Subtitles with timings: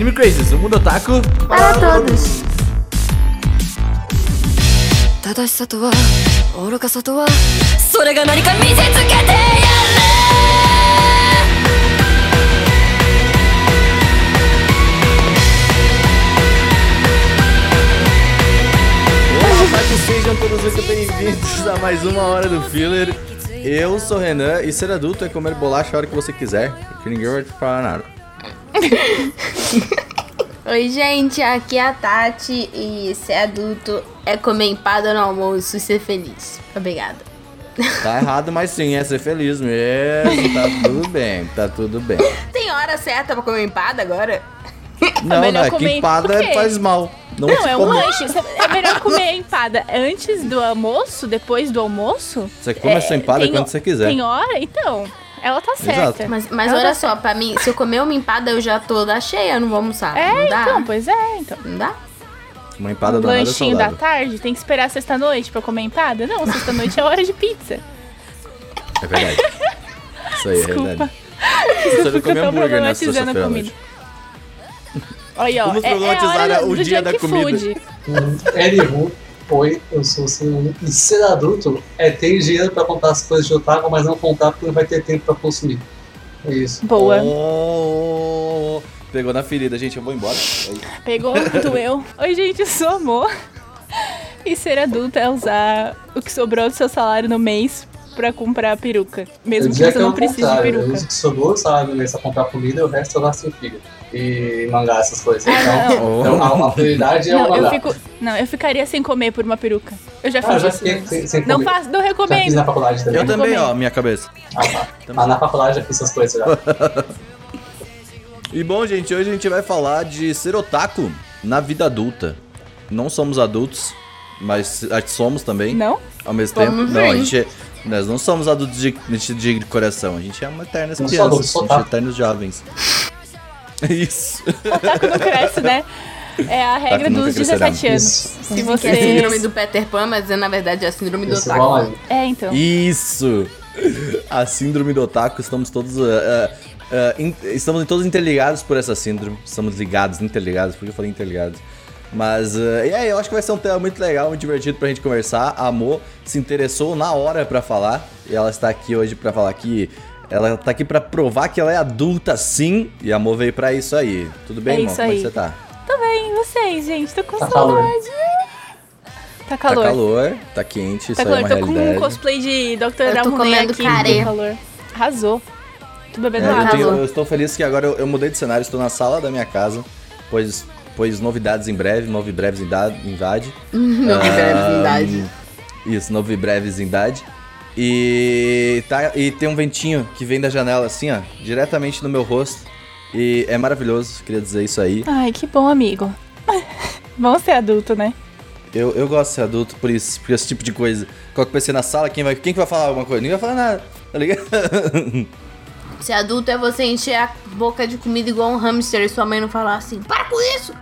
[0.00, 2.42] Anime Crazes, o mundo otaku Para todos.
[5.22, 5.90] 正しさとは
[6.68, 7.26] 愚かさとは
[7.78, 9.36] それが何か見せつけてやれ
[19.38, 23.14] Olá, otaku, sejam todos muito bem-vindos a mais uma hora do Filler.
[23.64, 26.70] Eu sou o Renan e ser adulto é comer bolacha a hora que você quiser,
[26.88, 28.04] porque ninguém vai te falar nada.
[30.65, 35.79] Oi, gente, aqui é a Tati e ser adulto é comer empada no almoço e
[35.79, 36.59] ser feliz.
[36.75, 37.17] Obrigada.
[38.03, 40.53] Tá errado, mas sim, é ser feliz mesmo.
[40.53, 42.17] Tá tudo bem, tá tudo bem.
[42.51, 44.41] Tem hora certa pra comer empada agora?
[45.23, 47.11] Não, melhor não, é que empada faz mal.
[47.39, 48.25] Não, Não, é um come- lanche.
[48.57, 52.49] É melhor comer empada antes do almoço, depois do almoço?
[52.61, 54.09] Você come a sua empada tem- quando você quiser.
[54.09, 54.59] Tem hora?
[54.59, 55.05] Então,
[55.41, 56.01] ela tá certa.
[56.01, 56.29] Exato.
[56.29, 59.05] Mas, mas olha tá só, pra mim, se eu comer uma empada, eu já tô
[59.05, 60.15] da cheia, eu não vou almoçar.
[60.17, 60.61] É, não dá?
[60.61, 61.57] então, pois é, então.
[61.65, 61.95] Não dá?
[62.79, 66.25] Uma empada Um é lanchinho da tarde, tem que esperar sexta-noite pra comer empada?
[66.25, 67.79] Não, sexta-noite é hora de pizza.
[69.01, 69.37] É verdade.
[70.37, 70.83] Isso aí, é Desculpa.
[70.83, 71.11] verdade.
[72.03, 73.73] Você vai comer tão hambúrguer nessa problematizando a sexta-feira noite.
[75.37, 77.59] Olha, ó, Vamos é, é problematizar hora o do dia da junk comida.
[77.59, 77.81] food.
[78.55, 79.11] Elihu,
[79.51, 80.73] oi, eu sou o Silvio.
[80.81, 84.51] E ser adulto é ter dinheiro pra comprar as coisas de otaku, mas não comprar
[84.51, 85.79] porque não vai ter tempo pra consumir.
[86.45, 86.85] É isso.
[86.85, 87.21] Boa.
[87.23, 89.97] Oh, pegou na ferida, gente.
[89.97, 90.37] Eu vou embora.
[91.05, 92.03] Pegou, doeu.
[92.17, 93.31] Oi, gente, eu sou amor.
[94.45, 98.75] E ser adulto é usar o que sobrou do seu salário no mês pra comprar
[98.77, 99.27] peruca.
[99.45, 100.93] Mesmo eu que você é não precise de peruca.
[100.93, 103.79] uso o que sobrou, sabe, mês pra comprar comida, o resto eu gasto em filho.
[104.13, 105.47] E mangá, essas coisas.
[105.47, 106.19] Ah, Então, não.
[106.21, 107.69] então, a, a prioridade é o Não, eu mangá.
[107.69, 107.95] fico.
[108.19, 109.93] Não, eu ficaria sem comer por uma peruca.
[110.23, 110.77] Eu já Ah, fiz já isso.
[110.79, 112.53] fiquei sem- sem não faço, não Já fiz recomendo.
[112.55, 113.19] na faculdade também.
[113.21, 114.29] Eu também, ó, minha cabeça.
[114.55, 114.87] Ah, tá.
[115.13, 116.45] Mas na faculdade já fiz essas coisas já.
[118.53, 121.09] E bom, gente, hoje a gente vai falar de ser otaku
[121.41, 122.35] na vida adulta.
[122.89, 123.93] Não somos adultos,
[124.41, 125.73] mas somos também.
[125.73, 125.99] Não?
[126.25, 126.71] Ao mesmo tempo.
[126.73, 127.47] Não, a gente é-
[127.85, 130.65] Nós não somos adultos de, de, de coração, a gente é uma
[131.25, 131.87] adulto, sou a gente é otaku.
[131.89, 132.63] eternos jovens.
[133.89, 134.43] Isso.
[134.47, 135.83] Otaku não cresce, né?
[136.47, 137.69] É a regra dos crescerá.
[137.69, 138.03] 17 anos.
[138.03, 138.29] Isso.
[138.43, 138.95] Se Que é você.
[138.95, 141.93] síndrome do Peter Pan, mas na verdade é a síndrome do otaku.
[142.09, 142.53] É, então.
[142.53, 143.45] Isso!
[144.29, 145.97] A síndrome do otaku, estamos todos.
[145.99, 146.01] ah,
[146.49, 146.49] ah,
[146.91, 149.37] ah, in- estamos todos interligados por essa síndrome.
[149.45, 151.59] Estamos ligados, interligados, porque eu falei interligados.
[152.13, 154.77] Mas, ah, e aí, eu acho que vai ser um tema muito legal, muito divertido
[154.77, 155.53] pra gente conversar.
[155.57, 158.05] A Amor se interessou na hora pra falar.
[158.29, 159.89] E ela está aqui hoje pra falar que.
[160.31, 162.89] Ela tá aqui pra provar que ela é adulta sim.
[163.01, 164.29] E a Amor veio pra isso aí.
[164.47, 164.95] Tudo bem, É irmão?
[164.95, 165.21] Como é aí.
[165.21, 165.53] você tá?
[165.85, 167.13] Tô bem, e vocês, gente?
[167.13, 167.81] Tô com Tá saudade.
[167.83, 168.01] calor.
[169.49, 169.83] Tá calor.
[169.83, 171.39] Tá calor, tá quente, Tá isso aí é calor.
[171.39, 171.99] uma Tô com um realidade.
[171.99, 173.01] cosplay de Dr.
[173.01, 173.83] Eu tô comendo aqui.
[173.83, 174.55] com calor.
[174.95, 175.41] Arrasou.
[176.13, 176.71] Tô bebendo É, eu, água.
[176.71, 179.29] tenho- eu estou feliz que agora eu, eu mudei de cenário, estou na sala da
[179.31, 179.83] minha casa,
[180.29, 180.65] pois,
[180.95, 183.53] pois novidades em breve, novo breves em da- em idade.
[185.85, 187.23] Isso, novo breves em idade.
[187.77, 192.23] E, tá, e tem um ventinho que vem da janela assim, ó, diretamente no meu
[192.23, 192.69] rosto.
[193.13, 195.03] E é maravilhoso, queria dizer isso aí.
[195.07, 196.13] Ai, que bom, amigo.
[197.17, 198.13] Vamos ser adulto, né?
[198.73, 201.05] Eu, eu gosto de ser adulto por isso, por esse tipo de coisa.
[201.33, 203.21] Coloca o PC na sala, quem, vai, quem que vai falar alguma coisa?
[203.21, 204.41] Ninguém vai falar nada, tá ligado?
[205.99, 209.39] Ser adulto é você encher a boca de comida igual um hamster e sua mãe
[209.39, 210.73] não falar assim, para com isso!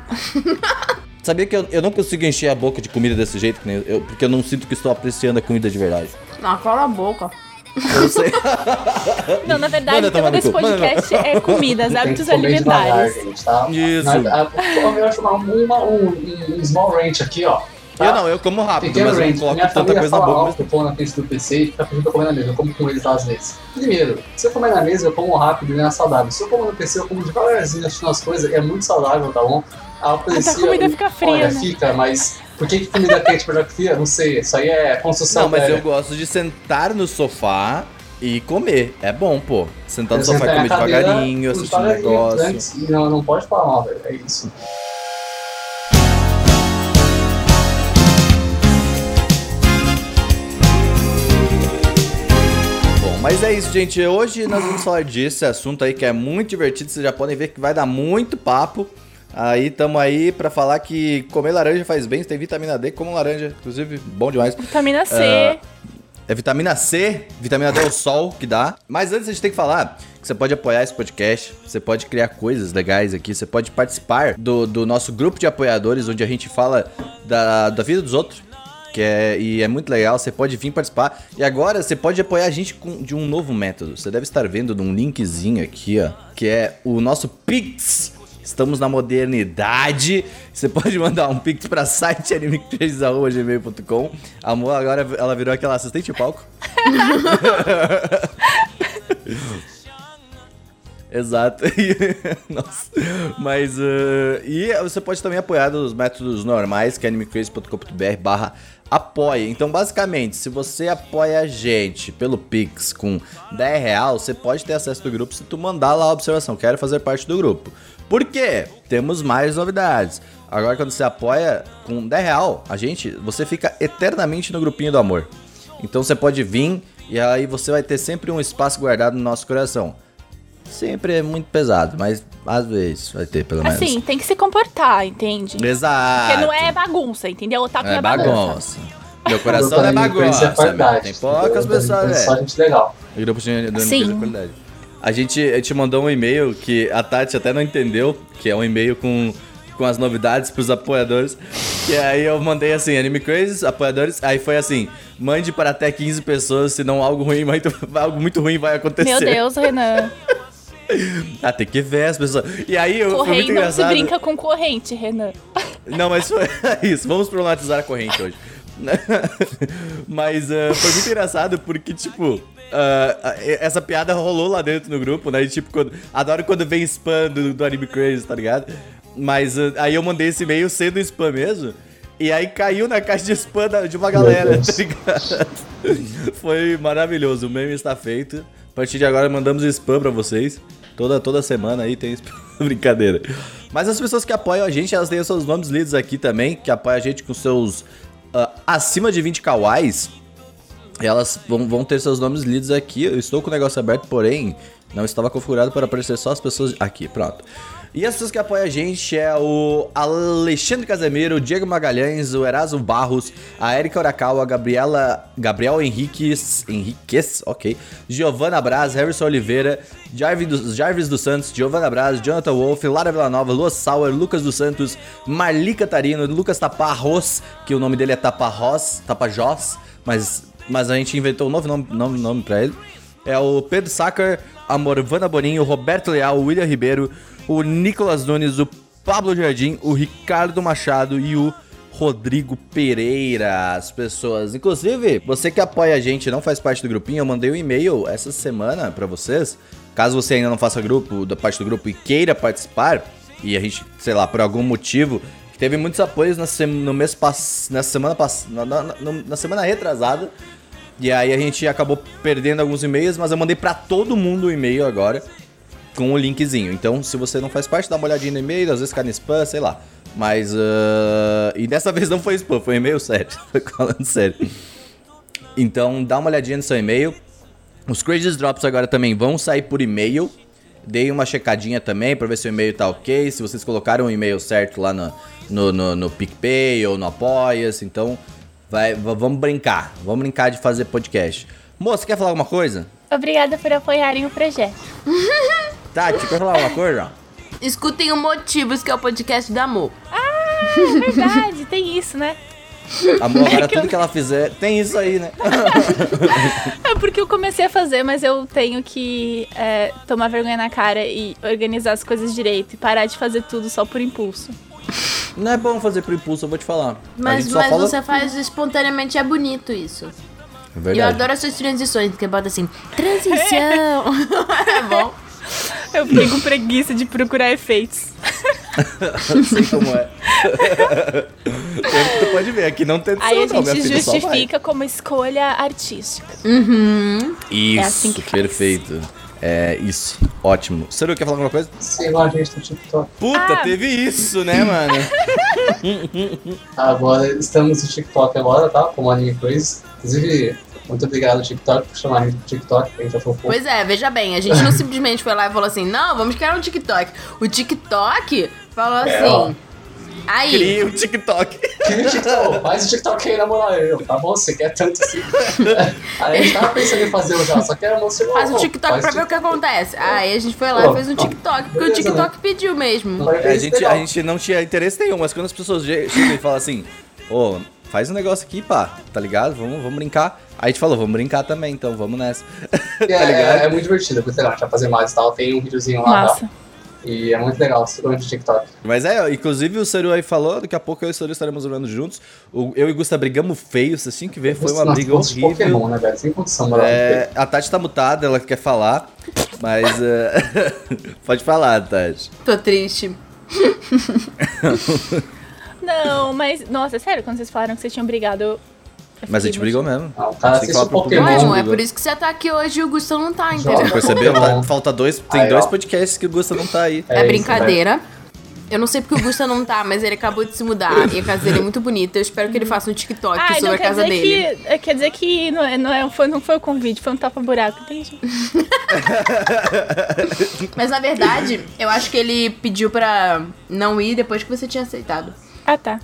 [1.22, 3.84] Sabia que eu, eu não consigo encher a boca de comida desse jeito, que nem
[3.86, 6.10] eu, porque eu não sinto que estou apreciando a comida de verdade.
[6.44, 7.30] Ah, cala a boca.
[7.96, 8.32] Eu sei.
[9.48, 13.16] Não, na verdade, o tema desse podcast é comidas, hábitos devagar, alimentares.
[13.16, 13.68] gente, tá?
[13.70, 14.06] Isso.
[14.22, 14.50] Na- a-
[14.98, 17.62] Eu acho uma, uma, um, um small range aqui, ó.
[17.96, 18.06] tá?
[18.08, 19.40] Eu não, eu como rápido, Pequeno mas eu não range.
[19.40, 20.40] coloco Minha tanta coisa na boca.
[20.40, 22.48] alto, eu pôr na frente do PC e fica pedindo comer na mesa.
[22.48, 23.60] Eu como com eles às vezes.
[23.76, 26.32] Primeiro, se eu comer na mesa, eu como rápido e não é saudável.
[26.32, 28.52] Se eu como no PC, eu como devagarzinho, assistindo as coisas.
[28.52, 29.64] É muito saudável, tá bom?
[30.02, 31.60] A Até a comida fica fria, Olha, né?
[31.60, 32.40] fica, mas...
[32.60, 33.96] Por que, que comida quente que fria?
[33.96, 34.42] Não sei.
[34.42, 35.76] Isso aí é construção Não, mas velha.
[35.76, 37.86] eu gosto de sentar no sofá
[38.22, 38.94] e comer.
[39.02, 39.66] É bom, pô.
[39.88, 42.46] Sentar no sofá e comer cadeira, devagarinho, assistir um negócio.
[42.46, 44.02] antes, Não, não pode falar mal, velho.
[44.04, 44.52] É isso.
[53.02, 54.06] Bom, mas é isso, gente.
[54.06, 56.92] Hoje nós vamos falar desse assunto aí que é muito divertido.
[56.92, 58.88] Vocês já podem ver que vai dar muito papo.
[59.34, 62.22] Aí tamo aí pra falar que comer laranja faz bem.
[62.22, 63.54] Você tem vitamina D, como laranja.
[63.60, 64.56] Inclusive, bom demais.
[64.56, 65.16] Vitamina C.
[65.16, 65.58] Ah,
[66.28, 68.76] É vitamina C, vitamina D é o sol que dá.
[68.88, 72.06] Mas antes a gente tem que falar que você pode apoiar esse podcast, você pode
[72.08, 76.28] criar coisas legais aqui, você pode participar do, do nosso grupo de apoiadores, onde a
[76.28, 76.92] gente fala
[77.26, 78.44] da, da vida dos outros.
[78.94, 81.24] Que é, e é muito legal, você pode vir participar.
[81.38, 83.96] E agora você pode apoiar a gente com, de um novo método.
[83.96, 88.14] Você deve estar vendo num linkzinho aqui, ó, que é o nosso Pix.
[88.50, 90.26] Estamos na modernidade.
[90.52, 94.10] Você pode mandar um pix pra site animecrazy.gmail.com.
[94.44, 96.44] A Mo agora ela virou aquela assistente de palco.
[101.12, 101.64] Exato.
[102.50, 102.90] Nossa.
[103.38, 103.78] Mas.
[103.78, 108.56] Uh, e você pode também apoiar dos métodos normais, que é animecrazy.com.br barra
[108.90, 109.48] apoia.
[109.48, 113.20] Então, basicamente, se você apoia a gente pelo Pix com
[113.52, 116.56] 10 real, você pode ter acesso do grupo se tu mandar lá a observação.
[116.56, 117.72] Quero fazer parte do grupo.
[118.10, 118.66] Por quê?
[118.90, 120.22] Temos mais novidades.
[120.50, 124.98] Agora, quando você apoia com 10 real, a gente, você fica eternamente no grupinho do
[124.98, 125.28] amor.
[125.84, 129.46] Então, você pode vir e aí você vai ter sempre um espaço guardado no nosso
[129.46, 129.96] coração.
[130.70, 133.82] Sempre é muito pesado, mas às vezes vai ter, pelo menos.
[133.82, 135.58] Assim, tem que se comportar, entende?
[135.64, 136.32] Exato.
[136.34, 137.62] Porque não é bagunça, entendeu?
[137.62, 138.28] O otaku Não é é bagunça.
[138.30, 138.80] bagunça.
[139.28, 140.46] Meu coração não é bagunça.
[140.58, 141.02] é meu.
[141.02, 142.40] Tem poucas pessoas, Só né?
[142.40, 142.96] gente legal.
[143.16, 144.04] O grupo de do Sim.
[144.04, 144.52] Animecrazy é qualidade.
[145.02, 148.64] A gente te mandou um e-mail que a Tati até não entendeu, que é um
[148.64, 149.34] e-mail com,
[149.78, 151.38] com as novidades pros apoiadores.
[151.88, 154.88] E aí eu mandei assim, Anime Crazy, apoiadores, aí foi assim,
[155.18, 159.10] mande para até 15 pessoas, senão algo ruim, muito, algo muito ruim vai acontecer.
[159.10, 160.12] Meu Deus, Renan.
[161.44, 162.44] Ah, tem que ver as pessoas.
[162.68, 163.90] E aí eu, foi muito Corrente não se engraçado.
[163.92, 165.32] brinca com corrente, Renan.
[165.86, 166.48] Não, mas foi
[166.82, 167.08] isso.
[167.08, 168.34] Vamos problematizar a corrente hoje.
[170.08, 172.42] mas ah, foi muito engraçado porque, tipo,
[172.72, 175.44] ah, essa piada rolou lá dentro no grupo, né?
[175.44, 178.72] E, tipo, quando, adoro quando vem spam do, do Anime Crazy, tá ligado?
[179.16, 181.74] Mas ah, aí eu mandei esse e-mail sendo spam mesmo.
[182.20, 185.48] E aí caiu na caixa de spam de uma galera, tá ligado?
[186.36, 187.48] Foi maravilhoso.
[187.48, 188.46] O meme está feito.
[188.72, 190.60] A partir de agora mandamos spam pra vocês.
[190.98, 192.36] Toda, toda semana aí tem spam.
[192.60, 193.22] Brincadeira.
[193.72, 196.56] Mas as pessoas que apoiam a gente, elas têm os seus nomes lidos aqui também,
[196.56, 197.86] que apoiam a gente com seus
[198.34, 200.10] ah, acima de 20 kawais.
[201.00, 203.04] Elas vão, vão ter seus nomes lidos aqui.
[203.04, 204.56] Eu estou com o negócio aberto, porém,
[204.94, 207.08] não estava configurado para aparecer só as pessoas aqui.
[207.08, 207.44] Pronto.
[207.92, 212.46] E as pessoas que apoiam a gente é o Alexandre Casemiro, o Diego Magalhães, o
[212.46, 217.76] Eraso Barros, a Erika Urakawa, a Gabriela, Gabriel Henriques, Henriques, ok,
[218.08, 219.80] Giovana Braz, Harrison Oliveira,
[220.14, 224.54] Jarvis, dos- Jarvis dos Santos, Giovana Braz, Jonathan Wolf, Lara Villanova, Lua Sauer, Lucas dos
[224.54, 224.96] Santos,
[225.26, 231.18] Marli Catarino, Lucas Taparros, que o nome dele é Taparros, Tapajós, mas, mas a gente
[231.18, 232.74] inventou um novo nome, nome, nome pra ele.
[233.26, 237.10] É o Pedro Sacker, a Morvana Boninho, Roberto Leal, William Ribeiro,
[237.50, 238.68] o Nicolas Nunes, o
[239.04, 241.52] Pablo Jardim, o Ricardo Machado e o
[241.92, 244.54] Rodrigo Pereira, as pessoas.
[244.54, 248.08] Inclusive, você que apoia a gente não faz parte do grupinho, eu mandei um e-mail
[248.08, 249.58] essa semana pra vocês.
[249.96, 253.04] Caso você ainda não faça grupo, da parte do grupo e queira participar,
[253.44, 255.20] e a gente, sei lá, por algum motivo,
[255.58, 257.68] teve muitos apoios na sem- no mês pass...
[257.72, 260.30] nessa semana passada, na, na- na- na semana retrasada.
[261.02, 264.52] E aí a gente acabou perdendo alguns e-mails, mas eu mandei pra todo mundo o
[264.52, 265.24] e-mail agora
[266.00, 266.72] com o linkzinho.
[266.72, 269.10] Então, se você não faz parte, dá uma olhadinha no e-mail, às vezes cai no
[269.10, 269.82] spam, sei lá.
[270.16, 273.28] Mas, ah, e dessa vez não foi spam, foi e-mail sério.
[273.52, 274.50] Foi falando sério.
[275.58, 277.14] Então, dá uma olhadinha no seu e-mail.
[277.86, 280.32] Os Crazy Drops agora também vão sair por e-mail.
[280.88, 283.30] Dei uma checadinha também pra ver se o e-mail tá ok.
[283.30, 285.14] Se vocês colocaram o e-mail certo lá no,
[285.50, 287.84] no, no, no PicPay ou no Apoia-se.
[287.84, 288.18] Então,
[288.70, 289.94] vai, vamos brincar.
[290.06, 291.46] Vamos brincar de fazer podcast.
[291.78, 292.88] Moça, quer falar alguma coisa?
[293.12, 294.74] Obrigada por apoiarem o projeto.
[295.94, 297.12] Tati, quer falar alguma coisa?
[297.62, 299.92] Escutem o Motivos, que é o podcast do amor.
[300.12, 302.36] É verdade, tem isso, né?
[303.22, 305.32] Amor, agora que tudo eu- que ela fizer, tem isso aí, né?
[306.84, 311.06] É porque eu comecei a fazer, mas eu tenho que é, tomar vergonha na cara
[311.06, 314.50] e organizar as coisas direito e parar de fazer tudo só por impulso.
[315.38, 316.98] Não é bom fazer por impulso, eu vou te falar.
[317.18, 317.88] Mas, mas fala...
[317.88, 320.06] você faz espontaneamente, é bonito isso.
[320.06, 320.12] É E
[320.78, 321.02] eu verdade.
[321.16, 323.36] adoro essas transições, porque bota assim, transição.
[324.78, 325.14] é bom.
[325.94, 328.08] Eu fiquei com preguiça de procurar efeitos.
[329.50, 330.08] Sei como é.
[332.20, 336.28] tu pode ver, aqui não tem Aí a não, gente filha, justifica como escolha artística.
[337.52, 338.32] Isso, É assim que faz.
[338.32, 339.02] perfeito.
[339.42, 340.86] É isso, ótimo.
[340.90, 341.70] Seru, quer falar alguma coisa?
[341.80, 343.10] Sigam a gente no TikTok.
[343.18, 343.62] Puta, Ah.
[343.64, 344.94] teve isso, né, mano?
[346.76, 348.84] Agora estamos no TikTok agora, tá?
[348.96, 349.78] Como Anime Crazy.
[350.00, 350.58] Inclusive,
[350.90, 353.52] muito obrigado, TikTok, por chamar a gente do TikTok, a gente já fofou.
[353.52, 356.36] Pois é, veja bem, a gente não simplesmente foi lá e falou assim, não, vamos
[356.36, 357.12] criar um TikTok.
[357.40, 359.46] O TikTok falou É, ó.
[359.46, 359.56] assim,
[360.28, 361.58] aí, Cria o TikTok.
[361.58, 364.36] Cria o TikTok, faz o TikTok aí na moral, eu, tá bom?
[364.36, 365.22] Você quer tanto assim.
[366.20, 368.58] aí a gente tava pensando em fazer o já, só que era moço faz o
[368.58, 369.96] TikTok pra ver o que acontece.
[369.98, 372.76] Aí a gente foi lá e fez um ó, TikTok, porque o beleza, TikTok pediu
[372.76, 373.30] mesmo.
[373.32, 376.36] É, a, gente, a gente não tinha interesse nenhum, mas quando as pessoas che- chegam
[376.36, 376.84] e falam assim,
[377.30, 377.58] ô,
[377.92, 379.56] faz um negócio aqui, pá, tá ligado?
[379.56, 380.40] Vamos, vamos brincar.
[380.58, 382.44] Aí a gente falou, vamos brincar também, então vamos nessa.
[383.02, 383.58] É, tá ligado?
[383.62, 384.20] é, é muito divertido.
[384.20, 385.32] A gente vai fazer mais e tal.
[385.32, 386.10] Tem um videozinho lá.
[386.24, 386.42] Massa.
[386.42, 386.50] Tá?
[387.06, 388.68] E é muito legal programa de TikTok.
[388.84, 391.64] Mas é, inclusive o Seru aí falou, daqui a pouco eu e o Seru estaremos
[391.64, 392.22] jogando juntos.
[392.52, 395.16] O- eu e o Gusta brigamos feio, vocês tinham que ver, foi uma Nossa, briga
[395.16, 395.50] horrível.
[395.50, 396.18] Pokémon, né, velho?
[396.18, 396.70] Sem condição.
[396.82, 399.10] É, a Tati tá mutada, ela quer falar,
[399.62, 400.02] mas.
[400.02, 400.44] é,
[401.26, 402.30] Pode falar, Tati.
[402.44, 403.16] Tô triste.
[406.06, 406.70] Não, mas.
[406.70, 408.44] Nossa, é sério, quando vocês falaram que vocês tinham brigado.
[408.44, 408.60] eu-
[409.28, 410.14] Mas a gente brigou mesmo.
[410.18, 411.24] Ah, o cara A gente tem que assiste falar o pro Pokémon.
[411.26, 411.46] público.
[411.46, 413.92] Não, é por isso que você tá aqui hoje e o Gustavo não tá, entendeu?
[413.92, 414.34] Percebeu?
[414.34, 414.64] Tá- Pokémon.
[414.64, 415.20] falta dois.
[415.20, 415.68] Tem Aí, dois ó.
[415.68, 417.04] podcasts que o Gusta não tá aí.
[417.10, 418.00] É, isso, brincadeira.
[418.72, 421.20] Eu não sei porque o Gusta não tá, mas ele acabou de se mudar e
[421.20, 422.20] a casa dele é muito bonita.
[422.20, 424.58] Eu espero que ele faça um TikTok Ah, sobre a casa dizer dele.
[424.64, 424.78] que.
[424.78, 427.82] Quer dizer que não, é, não, é, foi, não foi o convite, foi um tapa-buraco,
[427.82, 428.20] entendi.
[430.76, 434.84] Mas na verdade, eu acho que ele pediu pra não ir depois que você tinha
[434.84, 435.34] aceitado.
[435.72, 436.00] Ah, tá.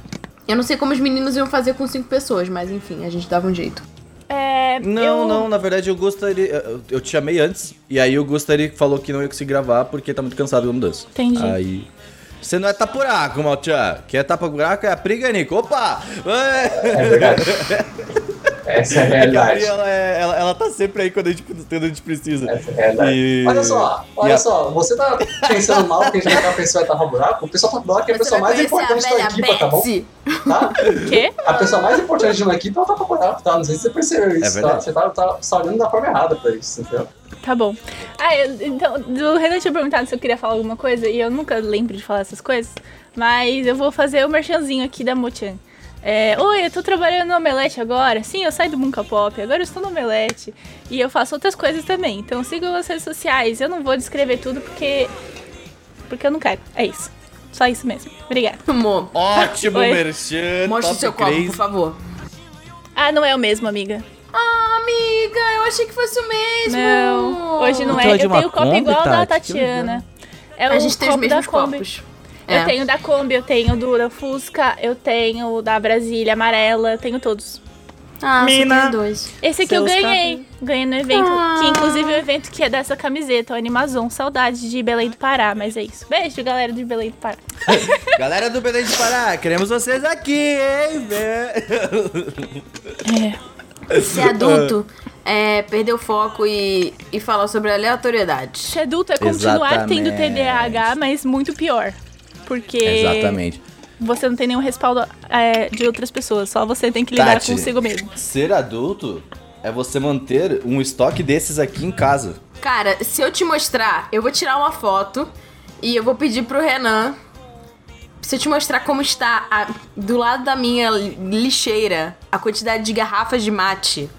[0.48, 3.28] Eu não sei como os meninos iam fazer com cinco pessoas, mas enfim, a gente
[3.28, 3.82] dava um jeito.
[4.30, 8.00] É, Não, eu- não, na verdade o Gusta, ele, eu, eu te chamei antes, e
[8.00, 10.74] aí o Gusta ele falou que não ia conseguir gravar porque tá muito cansado da
[10.74, 11.08] mudança.
[11.12, 11.42] Entendi.
[11.44, 11.88] Aí.
[12.42, 13.98] Você não é tapuraco, Maltchan.
[14.08, 15.56] Quem é tapa-buraco é a Priganico.
[15.56, 16.04] Opa!
[16.28, 16.90] É.
[16.90, 17.42] É verdade.
[18.66, 19.50] Essa é a A realidade.
[19.62, 22.50] Gabriela, ela, é- ela, ela tá sempre aí quando a gente, quando a gente precisa.
[22.50, 23.12] Essa é a realidade.
[23.14, 25.18] E- Olha só, olha e a- só, você tá
[25.48, 27.46] pensando mal que a gente vai a pessoa tapa buraco?
[27.46, 29.78] O pessoal tapa buraco é a pessoa mais a importante da velha equipe, tá bom?
[29.78, 30.06] Betsy.
[30.48, 30.74] Tá?
[31.10, 31.34] Quê?
[31.46, 33.58] A pessoa mais importante de uma equipe é o tapa buraco, tá?
[33.58, 34.50] Não sei se você percebeu isso, tá?
[34.62, 34.84] verdade.
[34.84, 37.08] Você tá, tá, tá olhando da forma errada pra isso, entendeu?
[37.42, 37.76] Tá bom.
[38.18, 41.30] Ah, eu- então, do Renan tinha perguntado se eu queria falar alguma coisa e eu
[41.30, 42.72] nunca lembro de falar essas coisas,
[43.16, 45.54] mas eu vou fazer o merchanzinho aqui da Mochan.
[46.08, 48.24] É, Oi, eu tô trabalhando no Omelete agora.
[48.24, 50.54] Sim, eu saí do Bunka Pop, agora eu estou no Omelete.
[50.88, 52.20] E eu faço outras coisas também.
[52.20, 53.60] Então sigam as redes sociais.
[53.60, 55.10] Eu não vou descrever tudo porque.
[56.08, 56.62] Porque eu não quero.
[56.76, 57.10] É isso.
[57.52, 58.12] Só isso mesmo.
[58.26, 58.60] Obrigada.
[58.68, 59.92] Amor, Ótimo, Oi.
[59.92, 60.68] Merchan.
[60.68, 61.96] mostra o seu copo, por favor.
[62.96, 64.04] Ah, não é o mesmo, amiga.
[64.32, 66.78] Ah, amiga, eu achei que fosse o mesmo.
[66.78, 68.12] Não, hoje não Então é.
[68.12, 69.54] é Eu tenho o copo igual da Tati?
[69.54, 70.06] Tatiana.
[70.56, 71.82] É A o gente tem os mesmos Kombi.
[72.48, 72.66] Eu É.
[72.66, 77.62] tenho da Kombi, eu tenho do da Fusca, eu tenho da Brasília amarela, tenho todos.
[78.22, 78.76] Ah, Mina.
[78.76, 79.30] só tem dois.
[79.42, 80.46] Esse aqui eu ganhei.
[80.62, 81.28] Ganhei no evento.
[81.28, 81.58] Ah.
[81.60, 84.10] Que inclusive é o evento que é dessa camiseta, o Animazon.
[84.10, 86.06] Saudade de Belém do Pará, mas é isso.
[86.10, 87.38] Beijo, galera de Belém do Pará.
[88.18, 91.08] Galera do Belém de Pará, queremos vocês aqui, hein?
[91.12, 93.36] É.
[94.02, 94.86] Ser adulto
[95.24, 98.60] é perder o foco e, e falar sobre aleatoriedade.
[98.60, 100.36] Ser adulto é continuar tendo Exatamente.
[100.36, 101.94] TDAH, mas muito pior.
[102.46, 103.62] Porque Exatamente.
[104.00, 106.50] você não tem nenhum respaldo é, de outras pessoas.
[106.50, 107.52] Só você tem que lidar Tati.
[107.52, 108.10] consigo mesmo.
[108.16, 109.22] Ser adulto
[109.64, 112.36] é você manter um estoque desses aqui em casa.
[112.62, 115.28] Cara, se eu te mostrar, eu vou tirar uma foto
[115.82, 117.16] e eu vou pedir pro Renan.
[118.22, 122.84] Se eu te mostrar como está a- do lado da minha li- lixeira a quantidade
[122.84, 124.10] de garrafas de mate.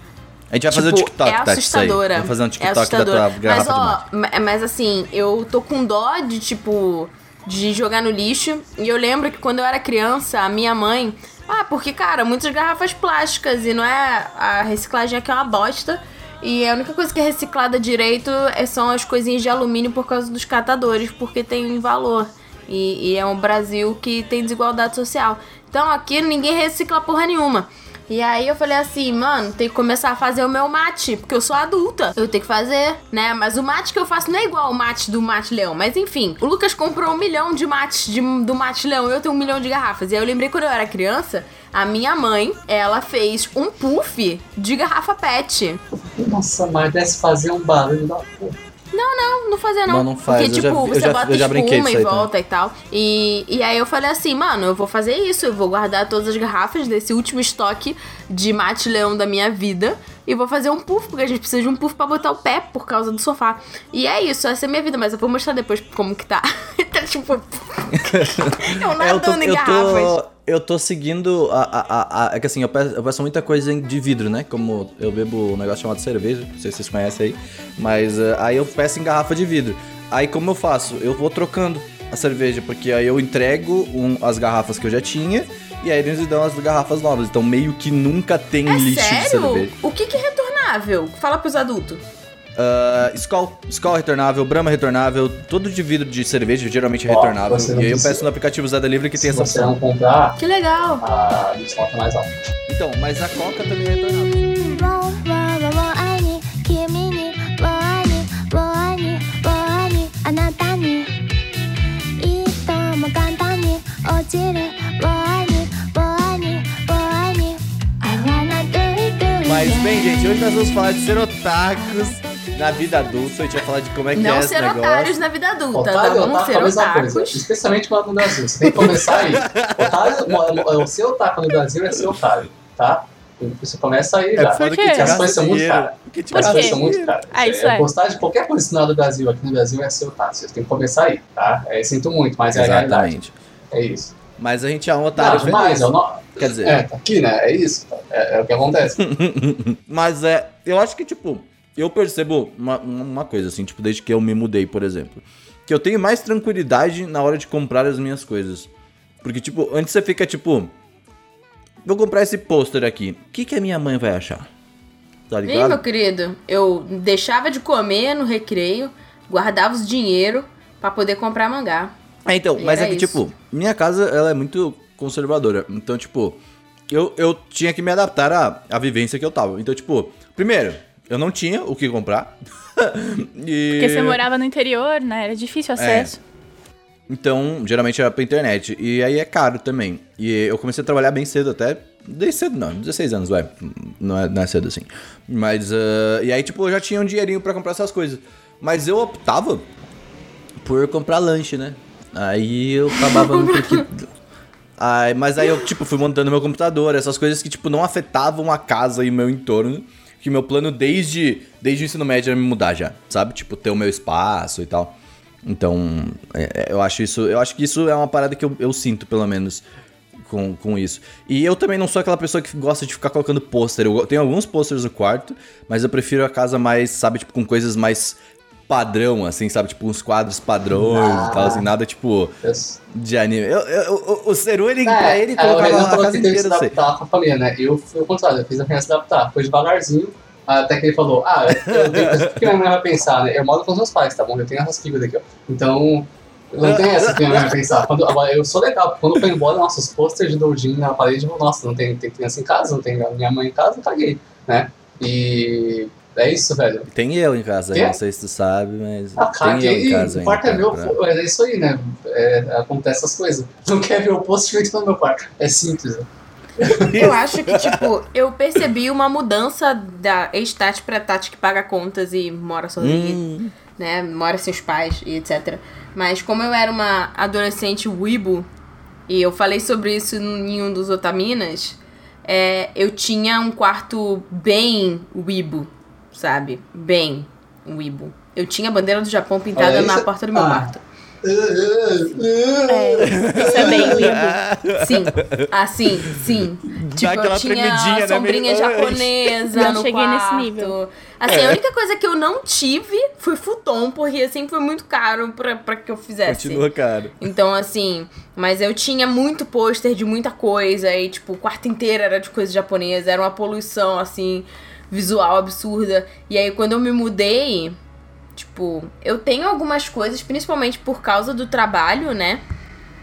[0.49, 1.57] A gente vai fazer o tipo, TikTok, é isso aí.
[1.57, 2.13] assustadora.
[2.15, 3.29] Vamos fazer um é TikTok da assustadora.
[3.31, 3.73] tua garrafa
[4.13, 7.09] mas, de ó, mas assim, eu tô com dó de, tipo,
[7.47, 8.61] de jogar no lixo.
[8.77, 11.15] E eu lembro que quando eu era criança, a minha mãe.
[11.47, 14.27] Ah, porque, cara, muitas garrafas plásticas e não é.
[14.37, 16.01] A reciclagem aqui é uma bosta.
[16.43, 20.05] E a única coisa que é reciclada direito é- são as coisinhas de alumínio por
[20.05, 22.27] causa dos catadores, porque tem valor.
[22.67, 25.39] E, e é um Brasil que tem desigualdade social.
[25.69, 27.69] Então aqui ninguém recicla porra nenhuma.
[28.09, 31.35] E aí eu falei assim, mano, tem que começar a fazer o meu mate, porque
[31.35, 32.13] eu sou adulta.
[32.15, 33.33] Eu tenho que fazer, né?
[33.33, 35.75] Mas o mate que eu faço não é igual o mate do mate leão.
[35.75, 39.09] Mas enfim, o Lucas comprou um milhão de mates de- do mate leão.
[39.09, 40.11] Eu tenho um milhão de garrafas.
[40.11, 44.39] E aí eu lembrei quando eu era criança, a minha mãe, ela fez um puff
[44.57, 45.77] de garrafa pet.
[46.27, 48.66] Nossa, mas deve fazer um barulho da porra.
[48.93, 49.95] Não, não fazia não.
[49.97, 50.39] Não, não faz.
[50.45, 52.73] Porque, tipo, vi- você já- bota já espuma e aí volta e tal.
[52.91, 55.45] E, e aí eu falei assim, mano, eu vou fazer isso.
[55.45, 57.95] Eu vou guardar todas as garrafas desse último estoque
[58.29, 59.97] de mate leão da minha vida.
[60.27, 62.35] E vou fazer um puff, porque a gente precisa de um puff pra botar o
[62.35, 63.59] pé por causa do sofá.
[63.93, 64.97] E é isso, essa é a minha vida.
[64.97, 66.41] Mas eu vou mostrar depois como que tá.
[66.91, 67.33] tá tipo...
[68.81, 70.03] eu É, eu tô, nadando em eu garrafas.
[70.03, 73.21] tô, eu tô seguindo a, a, a, a- É que assim, eu peço, eu peço
[73.21, 74.43] muita coisa em- de vidro, né?
[74.43, 77.35] Como eu bebo um negócio chamado cerveja, não sei se vocês conhecem aí.
[77.77, 79.75] Mas eh, aí eu peço em garrafa de vidro.
[80.11, 80.95] Aí como eu faço?
[81.01, 81.81] Eu vou trocando
[82.11, 85.45] a cerveja, porque aí eu entrego um- as garrafas que eu já tinha.
[85.83, 87.27] E aí eles me dão as garrafas novas.
[87.29, 89.29] Então meio que nunca tem É lixo de sério?
[89.29, 89.71] cerveja.
[89.83, 91.07] O que, que é retornável?
[91.21, 91.97] Fala pros adultos.
[92.59, 97.59] Uh, Skol, Skol retornável, Brahma retornável, tudo de vidro de cerveja, geralmente é retornável.
[97.59, 99.73] você E aí eu peço no aplicativo Zé Delivery que tem Se essa você opção.
[99.73, 100.99] não comprar, Que legal.
[101.03, 102.29] a desconto é mais alta.
[102.71, 104.36] Então, mas a Coca também é retornável.
[119.47, 122.07] Mas bem, gente, hoje nós vamos falar de ser otakus.
[122.59, 124.61] na vida adulta, a gente vai falar de como é que é Não esse ser
[124.61, 124.79] negócio.
[124.81, 125.91] otários na vida adulta, tá?
[125.91, 127.09] Otário, Vamos otaku é ser a mesma coisa.
[127.19, 127.35] otakus.
[127.35, 128.47] Especialmente lá no Brasil.
[128.49, 129.33] Você tem que começar aí.
[129.35, 133.05] Otário, seu otaku no Brasil é ser otário, tá?
[133.61, 134.51] Você começa aí É já.
[134.53, 135.91] foda Por que As coisas são muito caras.
[136.11, 137.25] Que te Por As coisas são muito caras.
[137.31, 137.77] Ah, isso é.
[137.77, 140.33] Gostar de qualquer coisa sinal do Brasil aqui no Brasil é ser otário.
[140.35, 141.63] Você tem que começar aí, tá?
[141.67, 143.15] É, sinto muito, mas é a realidade.
[143.15, 143.33] Exatamente.
[143.71, 144.15] É isso.
[144.39, 145.81] Mas a gente é um Não, otário demais, feliz.
[145.81, 146.17] eu não...
[146.37, 147.39] Quer dizer, É, tá aqui, né?
[147.41, 147.87] É isso.
[148.11, 148.97] É, é o que acontece.
[149.87, 151.41] Mas é, eu acho que, tipo,
[151.75, 155.21] eu percebo uma, uma coisa, assim, tipo, desde que eu me mudei, por exemplo.
[155.65, 158.69] Que eu tenho mais tranquilidade na hora de comprar as minhas coisas.
[159.23, 160.69] Porque, tipo, antes você fica, tipo,
[161.85, 163.17] vou comprar esse pôster aqui.
[163.27, 164.47] O que, que a minha mãe vai achar?
[165.29, 165.81] Tá Ih, meu ligado?
[165.81, 168.89] querido, eu deixava de comer no recreio,
[169.29, 170.45] guardava os dinheiro
[170.79, 171.91] pra poder comprar mangá.
[172.27, 173.07] É, então, E mas é que, isso.
[173.07, 175.65] tipo, minha casa, ela é muito conservadora.
[175.69, 176.35] Então, tipo,
[176.91, 179.59] eu, eu tinha que me adaptar à, à vivência que eu tava.
[179.59, 180.73] Então, tipo, primeiro,
[181.09, 182.37] eu não tinha o que comprar.
[183.35, 183.79] e...
[183.79, 185.25] Porque você morava no interior, né?
[185.25, 186.19] Era difícil o acesso.
[187.09, 188.75] Então, geralmente era pra internet.
[188.79, 189.99] E aí é caro também.
[190.19, 191.77] E eu comecei a trabalhar bem cedo até.
[192.05, 193.47] Desde cedo, não, 16 anos, vai.
[193.99, 194.81] Não é, não é cedo assim.
[195.27, 195.71] Mas.
[195.71, 198.19] ah, e aí, tipo, eu já tinha um dinheirinho pra comprar essas coisas.
[198.59, 199.59] Mas eu optava
[200.65, 201.73] por comprar lanche, né?
[202.13, 204.07] Aí eu acabava no que.
[204.79, 208.51] Aí, mas aí eu, tipo, fui montando meu computador, essas coisas que, tipo, não afetavam
[208.51, 209.83] a casa e o meu entorno.
[210.21, 213.33] Que meu plano desde, desde o ensino médio era me mudar já, sabe?
[213.33, 214.95] Tipo, ter o meu espaço e tal.
[215.45, 217.21] Então, é, é, eu acho isso.
[217.21, 219.63] Eu acho que isso é uma parada que eu, eu sinto, pelo menos,
[220.29, 221.01] com, com isso.
[221.27, 223.85] E eu também não sou aquela pessoa que gosta de ficar colocando pôster.
[223.85, 225.35] Eu tenho alguns pôsteres no quarto,
[225.67, 228.17] mas eu prefiro a casa mais, sabe, tipo, com coisas mais
[228.67, 229.69] padrão, assim, sabe?
[229.69, 232.51] Tipo, uns quadros padrões e tal, assim, nada tipo Eu-
[232.95, 233.45] de anime.
[233.47, 233.93] Eu, eu-
[234.25, 236.47] o- o Seru, ele, É, pra ele, é, o colocava a casa inteira, assim.
[236.47, 237.55] adaptar com a família, né?
[237.57, 239.31] Eu fui o contrário, eu fiz a criança adaptar.
[239.31, 240.09] Foi devagarzinho,
[240.45, 243.37] até que ele falou, ah, eu tenho, o que minha mãe vai pensar, né?
[243.37, 244.37] Eu moro com os meus pais, tá bom?
[244.39, 245.21] Eu tenho essas figuras aqui, ó.
[245.49, 246.05] Então,
[246.53, 247.85] não tem essa que minha mãe vai pensar.
[247.87, 250.75] Quando, agora, eu sou legal, porque quando eu fui embora, nossa, os posters de Doujin
[250.77, 253.51] na parede, eu, nossa, não tem, tem criança em casa, não tem minha mãe em
[253.51, 254.71] casa, caguei, né?
[255.01, 256.81] E é isso, velho.
[256.93, 257.85] Tem eu em casa, Quê?
[257.85, 260.71] não sei se tu sabe, mas Ah, tem eu em casa o quarto é meu,
[260.71, 261.79] cara, pô, é isso aí, né?
[262.05, 263.45] É, acontece essas coisas.
[263.67, 265.29] Não quer ver o post feito no meu quarto.
[265.39, 266.03] É simples, né?
[266.93, 272.13] Eu acho que, tipo, eu percebi uma mudança da ex-Tati pra Tati que paga contas
[272.13, 274.01] e mora sozinha, Hum, né?
[274.01, 275.59] Mora sem os pais e etc.
[275.93, 278.43] Mas como eu era uma adolescente wibo,
[279.07, 281.75] e eu falei sobre isso em um dos Otaminas,
[282.23, 285.67] é, eu tinha um quarto bem wibo,
[286.17, 286.59] sabe?
[286.73, 287.25] Bem
[287.67, 288.13] wibo.
[288.35, 290.47] Eu tinha a bandeira do Japão pintada Olha, na isso- porta do meu ah.
[290.49, 290.79] quarto.
[291.25, 293.97] É, isso é bem lindo.
[294.85, 295.03] Sim,
[295.51, 296.57] assim, sim.
[296.95, 298.57] Tipo, aquela eu tinha tremidinha, né, sombrinha Ai.
[298.57, 300.35] japonesa Não no cheguei nesse quarto.
[300.43, 300.89] nível.
[301.19, 305.29] Assim, a única coisa que eu não tive foi futon, porque assim foi muito caro
[305.29, 306.47] pra, pra que eu fizesse.
[306.47, 307.11] Continua, cara.
[307.19, 312.03] Então, assim, mas eu tinha muito pôster de muita coisa, e tipo, o quarto inteiro
[312.03, 314.45] era de coisa japonesa, era uma poluição, assim,
[314.91, 316.07] visual absurda.
[316.29, 317.73] E aí, quando eu me mudei,
[318.35, 322.41] tipo, eu tenho algumas coisas, principalmente por causa do trabalho, né?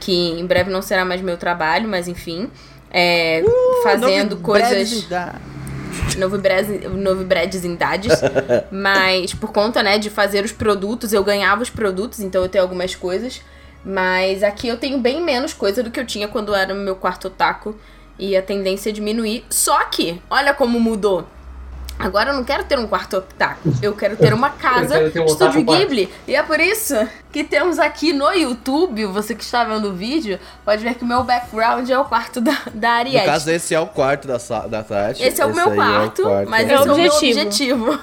[0.00, 2.50] Que em breve não será mais meu trabalho, mas enfim.
[2.90, 3.42] É,
[3.82, 5.08] fazendo coisas
[6.16, 7.64] novidades, novidades
[8.70, 12.62] mas por conta, né, de fazer os produtos, eu ganhava os produtos, então eu tenho
[12.62, 13.42] algumas coisas,
[13.84, 16.94] mas aqui eu tenho bem menos coisa do que eu tinha quando era no meu
[16.94, 17.74] quarto otaku
[18.18, 19.44] e a tendência é diminuir.
[19.50, 21.26] Só que, olha como mudou.
[21.98, 25.26] Agora eu não quero ter um quarto otaku, eu quero ter uma casa ter um
[25.26, 25.64] Estúdio.
[25.64, 26.12] Ghibli.
[26.26, 26.94] E é por isso
[27.32, 31.06] que temos aqui no YouTube, você que está vendo o vídeo, pode ver que o
[31.06, 33.26] meu background é o quarto da, da No Ariete.
[33.26, 35.22] caso, esse é o quarto da, da Tati.
[35.22, 38.00] Esse é o meu aí quarto, quarto mas É esse é o meu objetivo.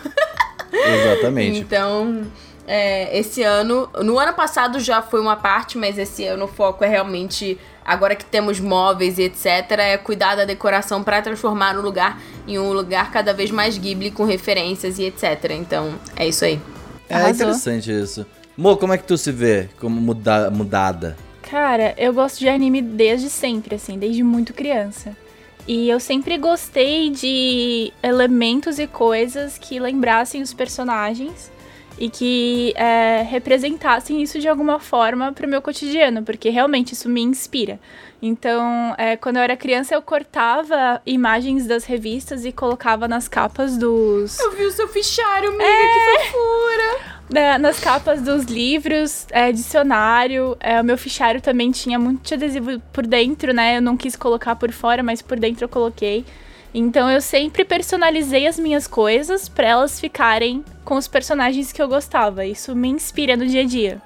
[0.71, 1.59] Exatamente.
[1.71, 2.23] Então,
[2.67, 3.89] é, esse ano.
[4.03, 7.57] No ano passado já foi uma parte, mas esse ano o foco é realmente.
[7.83, 9.45] Agora que temos móveis e etc.,
[9.79, 14.11] é cuidar da decoração para transformar o lugar em um lugar cada vez mais Ghibli
[14.11, 15.51] com referências e etc.
[15.51, 16.61] Então, é isso aí.
[17.09, 17.33] É Arrasou.
[17.33, 18.25] interessante isso.
[18.55, 21.17] Mo, como é que tu se vê como muda, mudada?
[21.41, 25.17] Cara, eu gosto de anime desde sempre, assim, desde muito criança.
[25.67, 31.51] E eu sempre gostei de elementos e coisas que lembrassem os personagens
[31.97, 37.21] e que é, representassem isso de alguma forma pro meu cotidiano, porque realmente isso me
[37.21, 37.79] inspira.
[38.21, 43.77] Então, é, quando eu era criança, eu cortava imagens das revistas e colocava nas capas
[43.77, 44.39] dos.
[44.39, 47.11] Eu vi o seu fichário, amiga, que fofura!
[47.31, 52.79] Na- nas capas dos livros, é, dicionário, é, o meu fichário também tinha muito adesivo
[52.93, 53.77] por dentro, né?
[53.77, 56.25] Eu não quis colocar por fora, mas por dentro eu coloquei.
[56.73, 61.87] Então eu sempre personalizei as minhas coisas para elas ficarem com os personagens que eu
[61.87, 62.45] gostava.
[62.45, 64.01] Isso me inspira no dia a dia.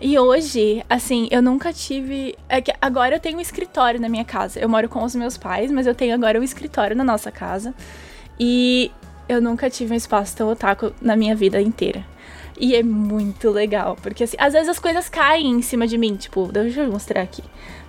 [0.00, 2.36] E hoje, assim, eu nunca tive.
[2.48, 4.60] É que agora eu tenho um escritório na minha casa.
[4.60, 7.74] Eu moro com os meus pais, mas eu tenho agora um escritório na nossa casa.
[8.38, 8.90] E
[9.28, 12.04] eu nunca tive um espaço tão otaku na minha vida inteira.
[12.58, 16.16] E é muito legal, porque assim, às vezes as coisas caem em cima de mim.
[16.16, 17.42] Tipo, deixa eu mostrar aqui.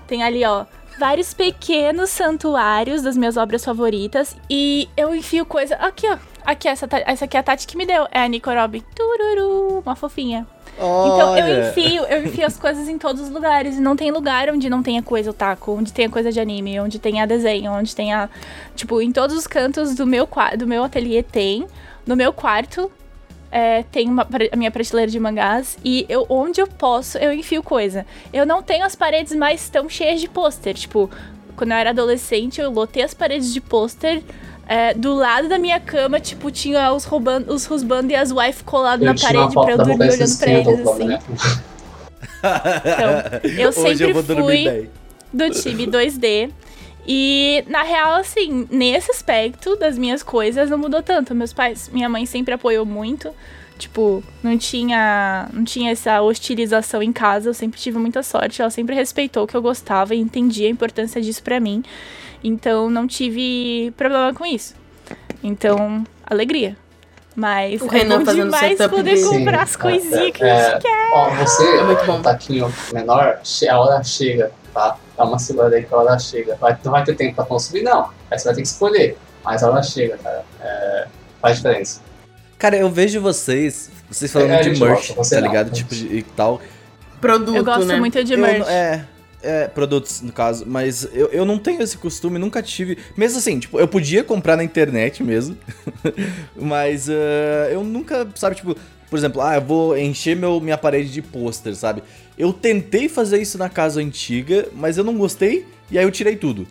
[0.07, 0.65] Tem ali, ó,
[0.97, 4.35] vários pequenos santuários das minhas obras favoritas.
[4.49, 5.75] E eu enfio coisa.
[5.75, 6.17] Aqui, ó.
[6.45, 8.07] Aqui, essa, essa aqui é a Tati que me deu.
[8.11, 8.83] É a Nico Robin.
[8.95, 10.47] Tururu, uma fofinha.
[10.77, 11.69] Então eu Olha.
[11.69, 13.77] enfio, eu enfio as coisas em todos os lugares.
[13.77, 16.99] E não tem lugar onde não tenha coisa otaku, onde tenha coisa de anime, onde
[16.99, 18.29] tenha desenho, onde tenha.
[18.75, 21.67] Tipo, em todos os cantos do meu, do meu ateliê tem.
[22.05, 22.91] No meu quarto
[23.51, 25.77] é, tem uma, a minha prateleira de mangás.
[25.83, 28.05] E eu, onde eu posso, eu enfio coisa.
[28.33, 30.73] Eu não tenho as paredes mais tão cheias de pôster.
[30.75, 31.09] Tipo,
[31.55, 34.21] quando eu era adolescente, eu lotei as paredes de pôster.
[34.67, 38.63] é, do lado da minha cama, tipo, tinha os, roubando, os rusbando e as wife
[38.65, 40.37] colados Eu na parede pra eu dormir olhando pra eles, assim.
[40.37, 40.69] frente.
[42.39, 44.89] Então, eu Hoje sempre eu fui
[45.33, 46.51] do time 2D.
[47.07, 51.33] E, na real, assim, nesse aspecto das minhas coisas não mudou tanto.
[51.33, 53.33] Meus pais, minha mãe sempre apoiou muito.
[53.77, 57.49] Tipo, não tinha, não tinha essa hostilização em casa.
[57.49, 58.61] Eu sempre tive muita sorte.
[58.61, 61.81] Ela sempre respeitou o que eu gostava e entendia a importância disso pra mim.
[62.43, 64.75] Então, não tive problema com isso.
[65.41, 66.75] Então, alegria.
[67.39, 69.27] Mas O é Renan bom fazendo demais setup poder dele.
[69.29, 71.09] comprar as coisinhas que a é, gente quer.
[71.13, 72.17] Ó, você, É muito bom.
[72.17, 74.97] um taquinho menor, a hora chega, tá?
[75.15, 76.55] Dá uma segurada aí que a hora chega.
[76.55, 78.09] Vai, não vai ter tempo pra consumir, não.
[78.31, 79.17] Aí você vai ter que escolher.
[79.45, 80.43] Mas a hora chega, cara.
[80.59, 81.07] É,
[81.39, 82.01] faz diferença.
[82.57, 85.47] Cara, eu vejo vocês, vocês falando É, de merch, gosta, tá não.
[85.47, 85.69] ligado?
[85.71, 86.59] Tipo, de, e tal.
[87.21, 87.99] Produto, Eu gosto né?
[87.99, 88.59] muito de Eu merch.
[88.59, 89.05] não- é,
[89.47, 92.97] é, produtos, no caso, mas eu, eu não tenho esse costume, nunca tive.
[93.15, 95.57] Mesmo assim, tipo, eu podia comprar na internet mesmo,
[96.55, 98.75] mas eh, eu nunca, sabe, tipo,
[99.09, 102.03] por exemplo, ah, eu vou encher meu, minha parede de pôster, sabe?
[102.37, 106.35] Eu tentei fazer isso na casa antiga, mas eu não gostei, e aí eu tirei
[106.35, 106.67] tudo.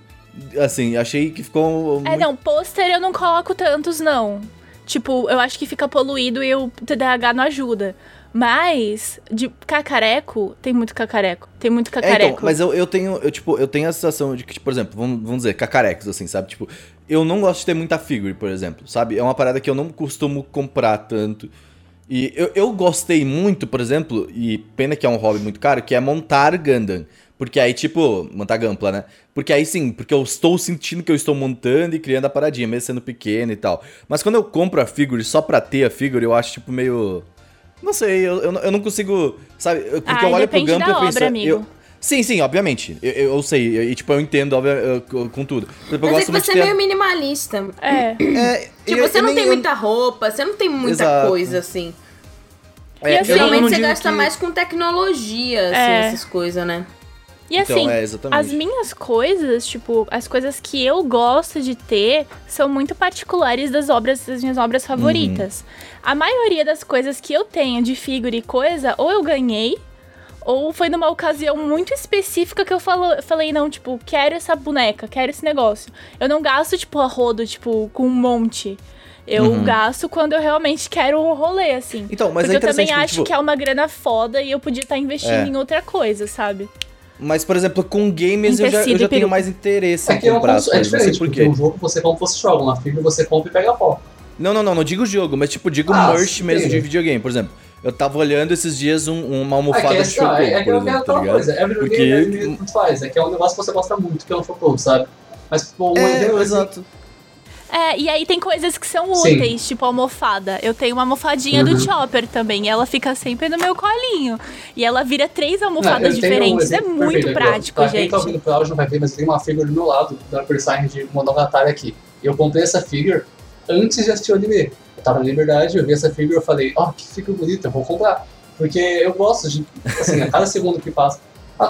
[0.62, 2.03] Assim, achei que ficou.
[2.05, 4.43] É, muito- não, pôster eu não coloco tantos, não.
[4.85, 7.97] Tipo, eu acho que fica poluído e o TDAH não ajuda.
[8.37, 11.49] Mas, de cacareco, tem muito cacareco.
[11.59, 12.33] Tem muito É, cacareco.
[12.33, 14.72] então, mas eu, eu tenho, eu, tipo, eu tenho a sensação de que, tipo, por
[14.72, 16.49] exemplo, vamos, vamos dizer, cacarecos, assim, sabe?
[16.49, 16.68] Tipo,
[17.09, 19.16] eu não gosto de ter muita figure, por exemplo, sabe?
[19.16, 21.49] É uma parada que eu não costumo comprar tanto.
[22.11, 25.83] E eu, eu gostei muito, por exemplo, e pena que é um hobby muito caro,
[25.83, 27.07] que é montar Gundam.
[27.38, 29.05] Porque aí, tipo, montar Gampla, né?
[29.35, 32.68] Porque aí sim, porque eu estou sentindo que eu estou montando e criando a paradinha,
[32.68, 33.83] mesmo sendo pequeno e tal.
[34.09, 37.22] Mas quando eu compro a figure só pra ter a figure, eu acho, tipo, meio.
[37.83, 39.39] Não sei, eu, eu, não- eu não consigo.
[39.59, 39.81] Sabe?
[39.83, 41.09] Porque Ah, eu olho pro da e eu penso.
[41.09, 41.49] obra, amigo.
[41.49, 41.67] eu-
[41.99, 42.97] Sim, sim, obviamente.
[43.03, 43.91] Eu, eu, eu sei.
[43.91, 44.73] E, tipo, eu entendo, óbvio,
[45.31, 45.67] com- tudo.
[45.89, 47.67] Exemplo, eu Mas é que muito você é meio minimalista.
[47.81, 48.17] É.
[48.23, 51.29] É, Tipo, eu- você eu não tem eu- muita roupa, você não tem muita Exato.
[51.29, 51.93] coisa assim.
[53.03, 56.07] é, E eu assim, Geralmente você gasta que- mais com tecnologia, assim, É.
[56.09, 56.87] essas coisas, né?
[57.49, 58.41] E Então, assim, é, exatamente.
[58.41, 63.89] as minhas coisas, tipo, as coisas que eu gosto de ter são muito particulares das
[63.89, 65.65] obras, das minhas obras favoritas.
[66.07, 69.77] A maioria das coisas que eu tenho de figure e coisa, ou eu ganhei,
[70.40, 75.09] ou foi numa ocasião muito específica que eu falo, falei, não, tipo, quero essa boneca,
[75.09, 75.92] quero esse negócio.
[76.21, 78.79] Eu não gasto, tipo, a rodo, tipo, com um monte.
[79.27, 79.64] Eu Uhum.
[79.64, 82.07] gasto quando eu realmente quero um rolê, assim.
[82.09, 84.53] Então, mas Porque é eu também porque, acho tipo, que é uma grana foda e
[84.53, 85.49] eu podia estar investindo É.
[85.49, 86.69] em outra coisa, sabe?
[87.19, 90.29] Mas, por exemplo, com games eu já, eu já tenho mais interesse É em que
[90.29, 92.77] é, um comprar é sei diferente, por porque um jogo você compra você joga, uma
[92.77, 93.99] figura você compra e pega pó.
[94.38, 96.68] Não, não, não, não digo jogo, mas tipo, digo Ah, merch mesmo sim.
[96.68, 97.18] de videogame.
[97.20, 100.33] Por exemplo, eu tava olhando esses dias um- uma É almofada que de é, Chocobo,
[100.33, 101.53] não, é, é que por exemplo, tá aquela coisa.
[101.53, 103.03] É videogame, Porque- é videogame, tanto faz.
[103.03, 105.07] É que é um negócio que você gosta muito, que é um chocobo, sabe?
[105.51, 106.85] Mas, pô, um É, exemplo, assim, exato.
[107.72, 109.35] É, e aí tem coisas que são Sim.
[109.37, 110.59] úteis, tipo almofada.
[110.62, 111.81] Eu tenho uma almofadinha do Uhum.
[111.81, 114.38] Chopper também, e ela fica sempre no meu colinho.
[114.77, 116.72] E ela vira três Não, almofadas eu tenho um diferentes.
[116.72, 118.11] É muito perfeito prático, Pra quem gente.
[118.11, 120.42] tá ouvindo pro áudio não vai ver, mas tenho uma figura do meu lado, da
[120.42, 121.94] Upper de Monogatari aqui.
[122.22, 123.22] Eu comprei essa figure
[123.68, 124.70] antes de assistir o anime.
[124.96, 127.68] Eu tava na Liberdade, eu vi essa figure e eu falei, ó, que figura bonita,
[127.68, 128.26] eu vou comprar.
[128.59, 129.64] Porque eu gosto de,
[130.00, 131.20] assim, a cada segundo que passa...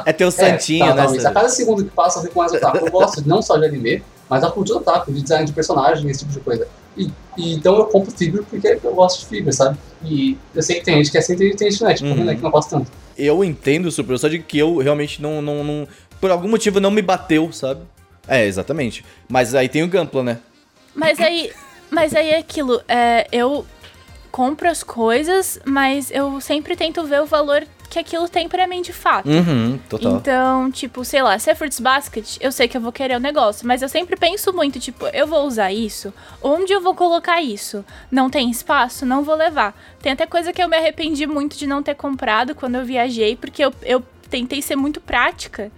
[0.04, 1.02] É teu santinho, tá, né?
[1.02, 1.24] talvez.
[1.24, 2.78] A cada segundo que passa eu fico mais otaku.
[2.78, 6.20] Eu gosto não só de anime, mas da cultura otaku, de design de personagem, esse
[6.20, 6.66] tipo de coisa.
[6.96, 9.78] E, e então eu compro figure porque eu gosto de figure, sabe?
[10.04, 12.08] E eu sei que tem gente que é assim, tem gente que não é, tipo,
[12.08, 12.24] Uhum.
[12.24, 12.90] né, que não gosta tanto.
[13.16, 15.88] Eu entendo super, eu só digo que eu realmente não, não, não-
[16.20, 17.82] Por algum motivo não me bateu, sabe?
[18.26, 19.04] É, exatamente.
[19.28, 20.38] Mas aí tem o Gampla, né?
[20.94, 21.52] Mas aí,
[21.90, 23.66] mas aí é aquilo, é, eu
[24.30, 28.82] compro as coisas, mas eu sempre tento ver o valor que aquilo tem pra mim
[28.82, 29.28] de fato.
[29.28, 30.16] Uhum, total.
[30.16, 33.20] Então, tipo, sei lá, se é Fruits Basket, eu sei que eu vou querer o
[33.20, 36.12] negócio, mas eu sempre penso muito, tipo, eu vou usar isso?
[36.42, 37.84] Onde eu vou colocar isso?
[38.10, 39.06] Não tem espaço?
[39.06, 39.74] Não vou levar.
[40.02, 43.36] Tem até coisa que eu me arrependi muito de não ter comprado quando eu viajei,
[43.36, 45.70] porque eu, eu tentei ser muito prática.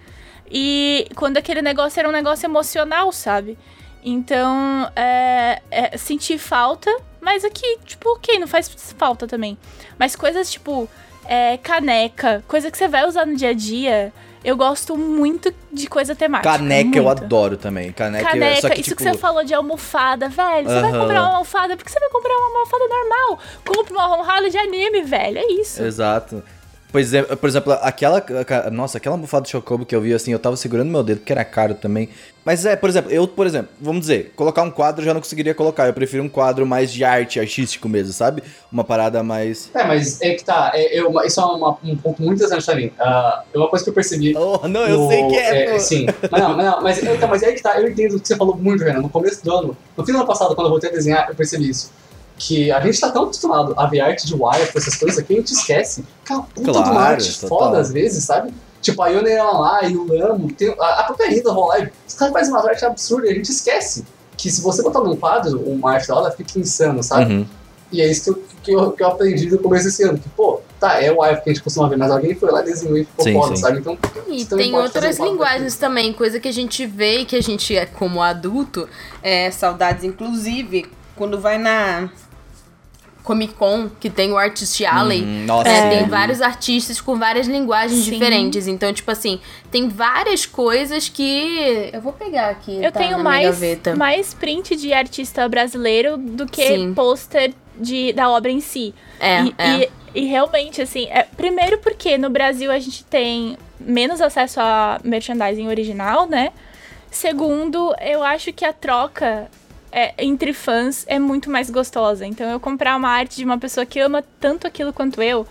[0.51, 3.57] E quando aquele negócio era um negócio emocional, sabe?
[4.03, 9.57] Então, é, é, senti falta, mas aqui, tipo, ok, não faz falta também.
[9.97, 10.89] Mas coisas tipo
[11.25, 15.87] é, caneca, coisa que você vai usar no dia a dia, eu gosto muito de
[15.87, 16.49] coisa temática.
[16.49, 17.23] Caneca eu muito.
[17.23, 17.91] adoro também.
[17.91, 20.67] Caneca, Caneca, só que, isso tipo, que você falou de almofada, velho.
[20.67, 23.39] Você vai comprar uma almofada, por que você vai comprar uma almofada normal?
[23.65, 25.37] Compre uma almofada de anime, velho.
[25.39, 25.83] É isso.
[25.83, 26.41] Exato.
[26.91, 28.23] Pois é, por exemplo, aquela.
[28.71, 31.31] Nossa, aquela almofada de Chocobo que eu vi assim, eu tava segurando meu dedo porque
[31.31, 32.09] era caro também.
[32.43, 35.21] Mas é, por exemplo, eu, por exemplo, vamos dizer, colocar um quadro eu já não
[35.21, 35.85] conseguiria colocar.
[35.85, 38.41] Eu prefiro um quadro mais de arte, artístico mesmo, sabe?
[38.71, 39.69] Uma parada mais.
[39.75, 40.71] É, mas é que tá.
[40.73, 42.91] É, eu, isso é uma- um ponto muito interessante pra mim.
[42.99, 44.35] Ah, é uma coisa que eu percebi.
[44.35, 45.79] Oh, não, eu no- sei que é, pô.
[45.79, 46.05] Sim.
[46.31, 47.79] Mas não, mas não, mas, então, mas é que tá.
[47.79, 49.01] Eu entendo o que você falou muito, Renan.
[49.01, 51.35] No começo do ano, no fim do ano passado, quando eu voltei a desenhar, eu
[51.35, 51.91] percebi isso.
[52.39, 55.33] Que a gente tá tão acostumado a ver arte de wire, com essas coisas aqui,
[55.33, 56.03] a gente esquece.
[56.25, 57.59] Que é uma puta de uma Claro, arte total.
[57.59, 58.51] foda às vezes, sabe?
[58.81, 62.33] Tipo, a Yone lá e o Lamo, tem, a, a própria Rita Rolai, os caras
[62.33, 64.05] fazem uma arte absurda e a gente esquece.
[64.37, 67.33] Que se você botar num quadro uma arte dela, ela fica insano, sabe?
[67.33, 67.45] Uhum.
[67.91, 70.17] E é isso que eu, que, eu, que eu aprendi no começo desse ano.
[70.17, 72.61] Que, pô, tá, é o wire que a gente costuma ver, mas alguém foi lá,
[72.61, 73.61] desenhou e ficou Sim, foda, sim.
[73.61, 73.79] sabe?
[73.79, 73.97] Então,
[74.29, 77.41] E também tem outras um linguagens também, coisa que a gente vê e que a
[77.41, 78.87] gente, é como adulto,
[79.21, 80.85] é, saudades, inclusive,
[81.17, 82.09] quando vai na
[83.23, 87.47] Comic Con, que tem o Artist Alley, Hum, nossa, é, tem vários artistas com várias
[87.47, 88.11] linguagens Sim.
[88.11, 88.67] diferentes.
[88.67, 91.89] Então, tipo assim, tem várias coisas que.
[91.93, 92.83] Eu vou pegar aqui.
[92.83, 93.59] Eu tá, tenho mais,
[93.97, 98.93] mais print de artista brasileiro do que pôster de, da obra em si.
[99.19, 99.77] É, e, é.
[99.83, 104.99] e- e realmente, assim, é, primeiro porque no Brasil a gente tem menos acesso a
[105.03, 106.51] merchandising original, né?
[107.11, 109.49] Segundo, eu acho que a troca
[109.91, 112.25] é, entre fãs é muito mais gostosa.
[112.25, 115.45] Então, eu comprar uma arte de uma pessoa que ama tanto aquilo quanto eu.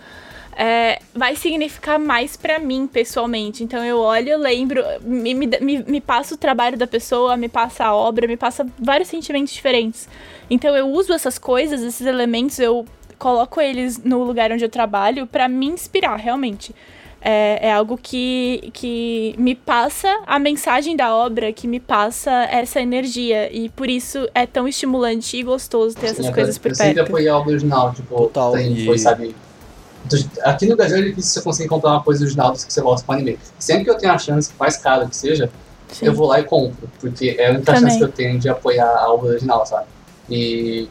[0.59, 3.63] é, vai significar mais pra mim, pessoalmente.
[3.63, 5.47] Então eu olho, lembro, me, me,
[5.87, 10.09] me, passa o trabalho da pessoa, me passa a obra, me passa vários sentimentos diferentes.
[10.49, 12.85] Então eu uso essas coisas, esses elementos, eu
[13.17, 16.75] coloco eles no lugar onde eu trabalho pra me inspirar, realmente.
[17.21, 22.79] É, é algo que, que me passa a mensagem da obra, que me passa essa
[22.81, 23.51] energia.
[23.53, 26.93] E por isso é tão estimulante e gostoso ter essas Sim, coisas por eu sempre
[26.95, 27.07] perto.
[27.09, 29.35] apoiei a obra original, tipo, Total, tem, e- foi, sabe?
[30.43, 33.11] Aqui no Brasil é difícil você conseguir comprar uma coisa original que você gosta com
[33.13, 33.37] anime.
[33.59, 35.51] Sempre que eu tenho a chance, por mais caro que seja,
[35.89, 36.05] Sim.
[36.05, 36.89] eu vou lá e compro.
[37.01, 37.81] Porque é a única Também.
[37.81, 39.87] chance que eu tenho de apoiar a obra original, sabe?
[40.29, 40.87] E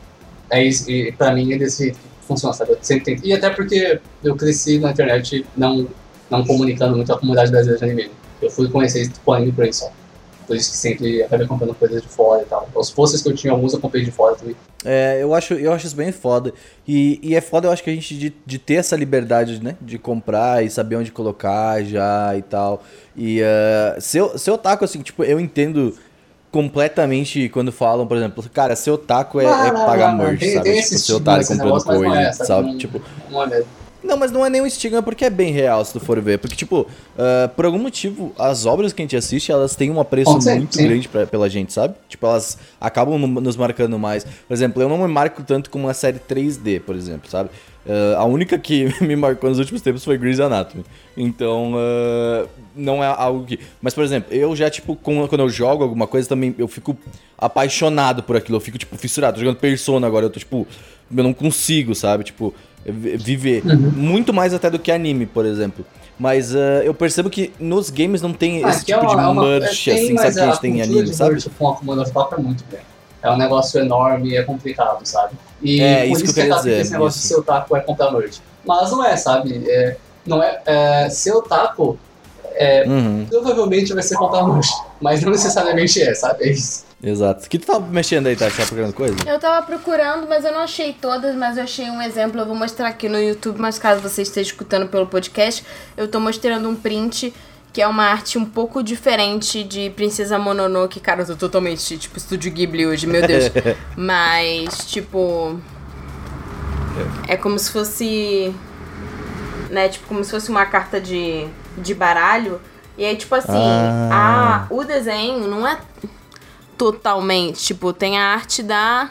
[0.50, 2.72] é isso, e pra mim é desse jeito que funciona, sabe?
[2.72, 3.26] Eu sempre tento.
[3.26, 5.88] E até porque eu cresci na internet não,
[6.30, 8.10] não comunicando muito a comunidade brasileira de anime.
[8.40, 9.90] Eu fui conhecer o anime por aí só.
[10.46, 12.66] Por isso que sempre acabei comprando coisas de fora e tal.
[12.74, 14.56] Os posters que eu tinha, alguns eu comprei de fora também.
[14.82, 16.54] É, eu acho, eu acho isso bem foda.
[16.86, 19.76] E, e é foda, eu acho que a gente de, de ter essa liberdade, né?
[19.78, 22.82] De comprar e saber onde colocar já e tal.
[23.14, 25.94] E uh, seu, seu taco, assim, tipo, eu entendo
[26.50, 30.40] completamente quando falam, por exemplo, cara, seu taco é, Não, é não, pagar não, merch,
[30.40, 30.70] Tem- sabe?
[30.72, 32.46] tem tipo, seu mas não coisa, sabe?
[32.46, 32.68] sabe?
[32.68, 33.66] Não- Tipo, Não é mesmo.
[34.02, 36.38] Não, mas não é nenhum estigma porque é bem real, se tu for ver.
[36.38, 36.86] Porque, tipo,
[37.18, 40.76] ah, por algum motivo, as obras que a gente assiste, elas têm um apreço muito
[40.76, 40.84] sim.
[40.86, 41.94] grande pra, pela gente, sabe?
[42.08, 44.24] Tipo, elas acabam no- nos marcando mais.
[44.24, 47.50] Por exemplo, eu não me marco tanto com uma série 3D, por exemplo, sabe?
[47.88, 50.84] Ah, a única que me marcou nos últimos tempos foi Grey's Anatomy.
[51.16, 52.46] Então, ah,
[52.78, 53.58] não é algo que...
[53.82, 56.96] Mas, por exemplo, eu já, tipo, quando eu jogo alguma coisa, também eu fico
[57.36, 58.56] apaixonado por aquilo.
[58.56, 59.34] Eu fico, tipo, fissurado.
[59.34, 60.66] Tô jogando Persona agora, eu tô, tipo...
[61.14, 62.24] Eu não consigo, sabe?
[62.24, 63.62] Tipo, vi- viver.
[63.64, 65.84] Muito mais até do que anime, por exemplo.
[66.18, 69.14] Mas ah, eu percebo que nos games não tem Ah, esse que tipo é de
[69.14, 70.32] uma- é uma- merch, é, assim, sabe?
[70.34, 71.42] Que a gente tem em anime, de sabe?
[71.58, 72.80] com a Commander Top é muito bem.
[73.22, 75.34] É um negócio enorme é complicado, sabe?
[75.62, 77.28] E É, por isso que eu que queria que dizer, esse negócio isso.
[77.28, 78.38] de seu taco é comprar merch.
[78.66, 79.62] Mas não é, sabe?
[79.66, 81.98] É, não é, é, seu taco
[82.58, 84.68] é, Uhum, provavelmente vai ser comprar merch.
[85.00, 86.44] Mas não necessariamente é, sabe?
[86.44, 86.84] É isso.
[87.02, 87.46] exato.
[87.46, 88.50] O que tu tá mexendo aí, tá?
[88.50, 89.16] Você tá procurando coisa?
[89.26, 92.40] Eu tava procurando, mas eu não achei todas, mas eu achei um exemplo.
[92.40, 95.64] Eu vou mostrar aqui no YouTube, mas caso você esteja escutando pelo podcast,
[95.96, 97.32] eu tô mostrando um print
[97.72, 100.98] que é uma arte um pouco diferente de Princesa Mononoke.
[100.98, 103.44] Cara, eu tô totalmente, tipo, Estúdio Ghibli hoje, meu Deus.
[103.96, 105.60] mas, tipo...
[107.28, 108.52] É como se fosse...
[109.70, 111.46] Né, tipo, como se fosse uma carta de,
[111.78, 112.60] de baralho.
[112.96, 113.52] E aí, tipo assim,
[114.10, 114.66] Ah.
[114.70, 115.78] a, o desenho não é
[116.76, 117.62] totalmente.
[117.64, 119.10] Tipo, tem a arte da.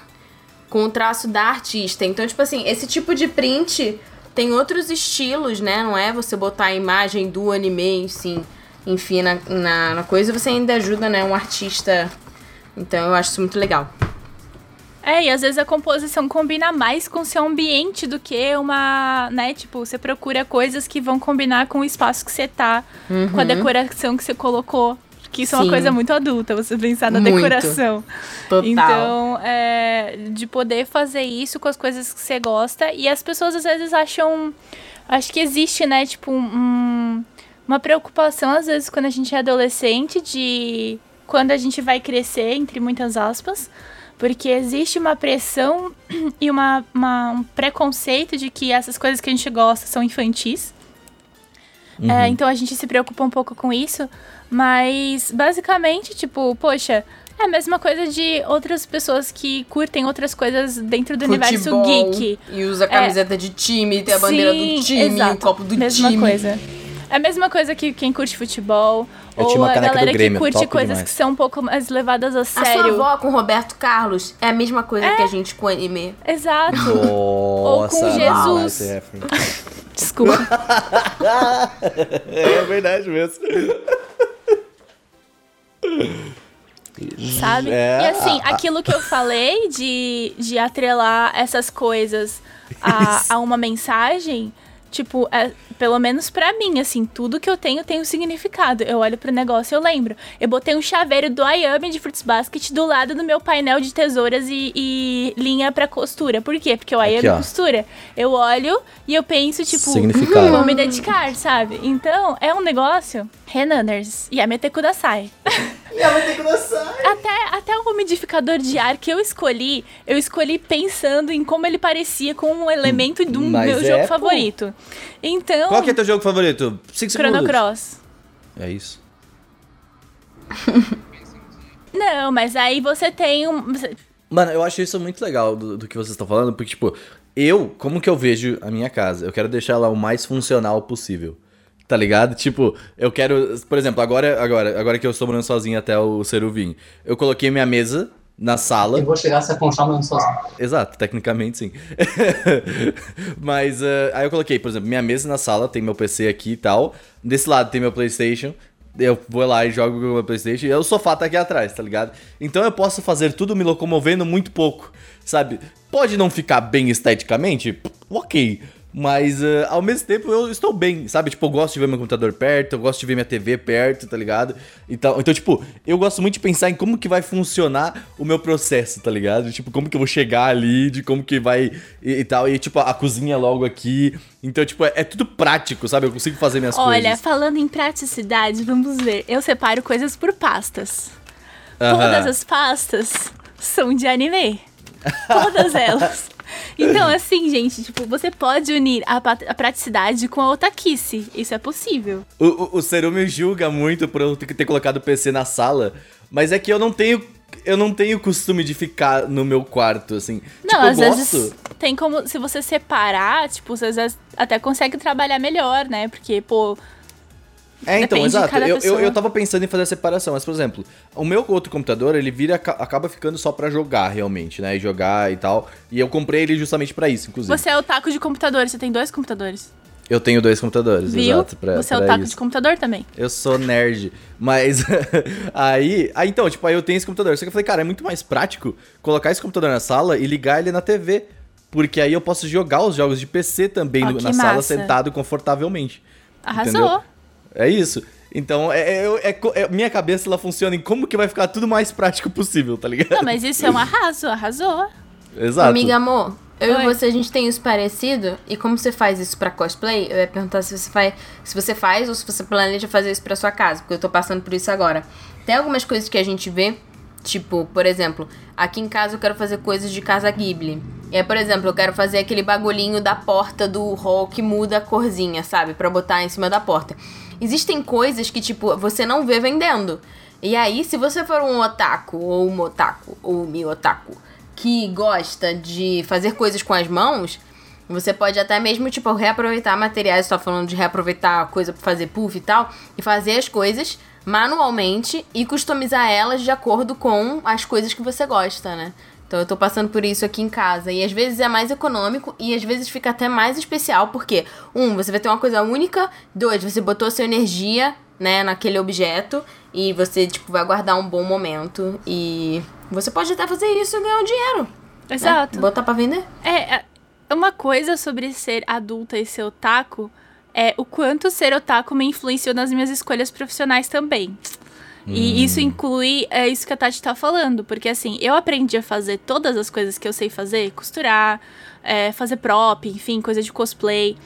[0.69, 2.03] com o traço da artista.
[2.06, 3.97] Então, tipo assim, esse tipo de print
[4.36, 5.82] tem outros estilos, né?
[5.82, 8.43] Não é você botar a imagem do anime, assim,
[8.86, 12.12] enfim, na, na, na coisa, você ainda ajuda, né, um artista.
[12.75, 13.89] Então eu acho isso muito legal.
[15.10, 19.30] É, e às vezes a composição combina mais com o seu ambiente do que uma,
[19.32, 22.84] né, tipo, você procura coisas que vão combinar com o espaço que você tá,
[23.34, 24.98] com a decoração que você colocou.
[25.32, 25.70] Que isso é uma Sim.
[25.70, 27.36] coisa muito adulta, você pensar na Muito.
[27.36, 28.04] decoração.
[28.50, 28.65] Total.
[28.65, 32.91] Então, é, de poder fazer isso com as coisas que você gosta.
[32.93, 34.54] E as pessoas às vezes acham.
[35.08, 37.24] Acho que existe, né, tipo, um-
[37.67, 42.54] uma preocupação, às vezes, quando a gente é adolescente, de quando a gente vai crescer,
[42.54, 43.70] entre muitas aspas.
[44.17, 45.91] Porque existe uma pressão
[46.41, 50.73] e uma, uma- um preconceito de que essas coisas que a gente gosta são infantis.
[52.01, 54.08] É, então a gente se preocupa um pouco com isso.
[54.49, 57.03] Mas basicamente, tipo, poxa,
[57.39, 62.12] é a mesma coisa de outras pessoas que curtem outras coisas dentro do universo Futebol,
[62.12, 62.39] geek.
[62.53, 65.34] E usa a camiseta de time, tem a bandeira Sim, do time, exato.
[65.36, 66.21] o copo do mesma time.
[66.21, 66.60] coisa.
[67.10, 69.08] É a mesma coisa que quem curte futebol.
[69.38, 71.10] Eu ou tinha uma a caneca do galera Grêmio, que curte top coisas demais.
[71.10, 72.93] que são um pouco mais levadas a A sua sério.
[72.95, 76.15] avó com Roberto Carlos é a mesma coisa que a gente com anime.
[76.26, 76.76] Exato.
[76.78, 78.12] Nossa, com não,
[78.65, 78.80] Jesus.
[78.89, 79.63] reference.
[79.93, 80.34] Desculpa.
[82.32, 83.43] É verdade mesmo.
[87.39, 87.69] sabe?
[87.71, 92.41] É, e assim, aquilo que eu falei de, de atrelar essas coisas
[92.82, 94.52] a, a uma mensagem,
[94.91, 98.84] tipo, é, pelo menos pra mim, assim, tudo que eu tenho tem um significado.
[98.84, 100.15] Eu olho pro negócio e eu lembro.
[100.39, 103.93] Eu botei um chaveiro do Ayami de Fruits Basket do lado do meu painel de
[103.93, 106.41] tesouras e, e linha pra costura.
[106.41, 106.78] Por quê?
[106.78, 107.38] Porque o Ayami ó.
[107.38, 107.86] costura.
[108.15, 110.50] Eu olho e eu penso, tipo, Significado.
[110.50, 111.80] vou me dedicar, sabe?
[111.84, 113.30] Então, é um negócio.
[113.45, 114.28] Renaners.
[114.32, 114.47] E a
[116.36, 117.06] Kudasai.
[117.06, 121.78] Até, até o umidificador de ar que eu escolhi, eu escolhi pensando em como ele
[121.78, 124.08] parecia com um elemento do Mas meu é, jogo pô.
[124.08, 124.74] favorito.
[125.22, 126.80] Então, Qual que é teu jogo favorito?
[126.94, 127.52] Cinco Chrono segundos.
[127.52, 128.00] Cross.
[128.60, 129.02] É isso.
[131.94, 133.74] Não, mas aí você tem um.
[134.30, 136.96] Mano, eu acho isso muito legal do, do que vocês estão falando, porque, tipo,
[137.36, 139.26] eu, como que eu vejo a minha casa?
[139.26, 141.38] Eu quero deixar ela o mais funcional possível.
[141.88, 142.36] Tá ligado?
[142.36, 143.56] Tipo, eu quero.
[143.69, 147.15] Por exemplo, agora, agora, agora que eu estou morando sozinho até o Ceru vir, eu
[147.15, 149.00] coloquei minha mesa na sala.
[149.00, 150.38] Eu vou chegar a se aconchar mesmo sozinho.
[150.60, 151.71] Exato, tecnicamente sim.
[153.39, 156.52] Mas eh, aí eu coloquei, por exemplo, minha mesa na sala, tem meu PC aqui
[156.52, 156.93] e tal.
[157.23, 158.54] Desse lado tem meu PlayStation.
[159.00, 160.65] Eu vou lá e jogo com o meu PlayStation.
[160.65, 162.12] E o sofá tá aqui atrás, tá ligado?
[162.41, 164.91] Então eu posso fazer tudo me locomovendo muito pouco,
[165.23, 165.60] sabe?
[165.89, 167.80] Pode não ficar bem esteticamente?
[168.10, 168.62] Ok.
[169.00, 171.30] Mas eh, ao mesmo tempo eu estou bem, sabe?
[171.30, 174.08] Tipo, eu gosto de ver meu computador perto, eu gosto de ver minha TV perto,
[174.08, 174.56] tá ligado?
[174.90, 178.40] Então, então, tipo, eu gosto muito de pensar em como que vai funcionar o meu
[178.40, 179.52] processo, tá ligado?
[179.52, 182.50] Tipo, como que eu vou chegar ali, de como que vai e, e tal.
[182.50, 184.18] E, tipo, a cozinha é logo aqui.
[184.42, 186.08] Então, tipo, é, é tudo prático, sabe?
[186.08, 187.22] Eu consigo fazer minhas Olha, coisas.
[187.22, 189.24] falando em praticidade, vamos ver.
[189.28, 191.12] Eu separo coisas por pastas.
[191.80, 192.00] Aham.
[192.00, 194.60] Todas as pastas são de anime.
[195.30, 196.37] Todas elas.
[196.78, 201.28] Então, assim, gente, tipo, você pode unir a, a praticidade com a otaquice.
[201.36, 202.24] Isso é possível.
[202.40, 205.46] O, o, o Seru me julga muito por eu ter ter colocado o PC na
[205.46, 205.94] sala,
[206.32, 207.24] mas é que eu não tenho.
[207.66, 210.42] Eu não tenho costume de ficar no meu quarto, assim.
[210.64, 211.16] Não, tipo, às gosto.
[211.16, 216.08] vezes tem como, se você separar, tipo, você às vezes até consegue trabalhar melhor, né?
[216.08, 216.78] Porque, pô,
[217.86, 218.56] É, então, Depende de exato.
[218.58, 219.02] Eu, eu, pessoa.
[219.02, 220.84] eu tava pensando em fazer a separação, mas, por exemplo,
[221.16, 224.76] o meu outro computador, ele vira, aca- acaba ficando só pra jogar, realmente, né?
[224.76, 225.70] E jogar e tal.
[225.92, 227.56] E eu comprei ele justamente pra isso, inclusive.
[227.56, 229.72] você é o taco de computador, você tem dois computadores.
[230.10, 231.34] Eu tenho dois computadores, Viu?
[231.36, 231.56] exato.
[231.58, 232.32] Pra, você é o pra taco isso.
[232.32, 233.06] de computador também.
[233.18, 234.12] Eu sou nerd.
[234.40, 234.84] Mas
[235.54, 237.38] aí, aí então, tipo, aí eu tenho esse computador.
[237.38, 240.26] Só que eu falei, cara, é muito mais prático colocar esse computador na sala e
[240.26, 241.26] ligar ele na TV.
[241.70, 244.76] Porque aí eu posso jogar os jogos de PC também Ó, no- na sala, massa.
[244.78, 246.02] sentado confortavelmente.
[246.44, 246.72] Arrasou.
[246.82, 247.02] Entendeu?
[247.58, 248.04] É isso.
[248.34, 251.67] Então, é, é- é é- minha cabeça ela funciona em como que vai ficar tudo
[251.67, 253.10] mais prático possível, tá ligado?
[253.12, 254.88] Não, mas isso é um arraso, arrasou.
[255.36, 255.70] Exato.
[255.70, 256.84] Amiga, amor, eu Oi.
[256.84, 258.38] e você, a gente tem isso parecido.
[258.48, 261.74] E como você faz isso pra cosplay, eu ia perguntar se você faz, se você
[261.74, 264.54] faz ou se você planeja fazer isso pra sua casa, porque eu tô passando por
[264.54, 265.04] isso agora.
[265.46, 266.76] Tem algumas coisas que a gente vê,
[267.24, 270.82] tipo, por exemplo, aqui em casa eu quero fazer coisas de casa Ghibli.
[271.12, 274.78] E aí, por exemplo, eu quero fazer aquele bagulhinho da porta do hall que muda
[274.78, 275.74] a corzinha, sabe?
[275.74, 276.95] Pra botar em cima da porta.
[277.40, 280.00] Existem coisas que, tipo, você não vê vendendo.
[280.42, 284.16] E aí, se você for um otaku, ou um otaku, ou um otaku,
[284.56, 287.40] que gosta de fazer coisas com as mãos,
[287.90, 292.38] você pode até mesmo, tipo, reaproveitar materiais, tá falando de reaproveitar coisa pra fazer puff
[292.38, 297.94] e tal, e fazer as coisas manualmente e customizar elas de acordo com as coisas
[297.94, 298.94] que você gosta, né?
[299.28, 300.91] Então eu tô passando por isso aqui em casa.
[300.91, 304.95] E às vezes é mais econômico e às vezes fica até mais especial, porque, um,
[304.95, 309.93] você vai ter uma coisa única, dois, você botou sua energia, né, naquele objeto e
[309.93, 311.99] você, tipo, vai guardar um bom momento.
[312.07, 314.63] E você pode até fazer isso e ganhar um dinheiro.
[314.63, 315.15] né?
[315.15, 315.59] Exato.
[315.59, 316.23] Botar pra vender.
[316.43, 316.86] É, é,
[317.32, 320.09] uma coisa sobre ser adulta e ser otaku
[320.53, 324.36] é o quanto ser otaku me influenciou nas minhas escolhas profissionais também.
[325.08, 328.84] E isso inclui é isso que a Tati tá falando, porque assim, eu aprendi a
[328.84, 331.39] fazer todas as coisas que eu sei fazer, costurar,
[331.84, 334.18] é, fazer prop, enfim, coisa de cosplay.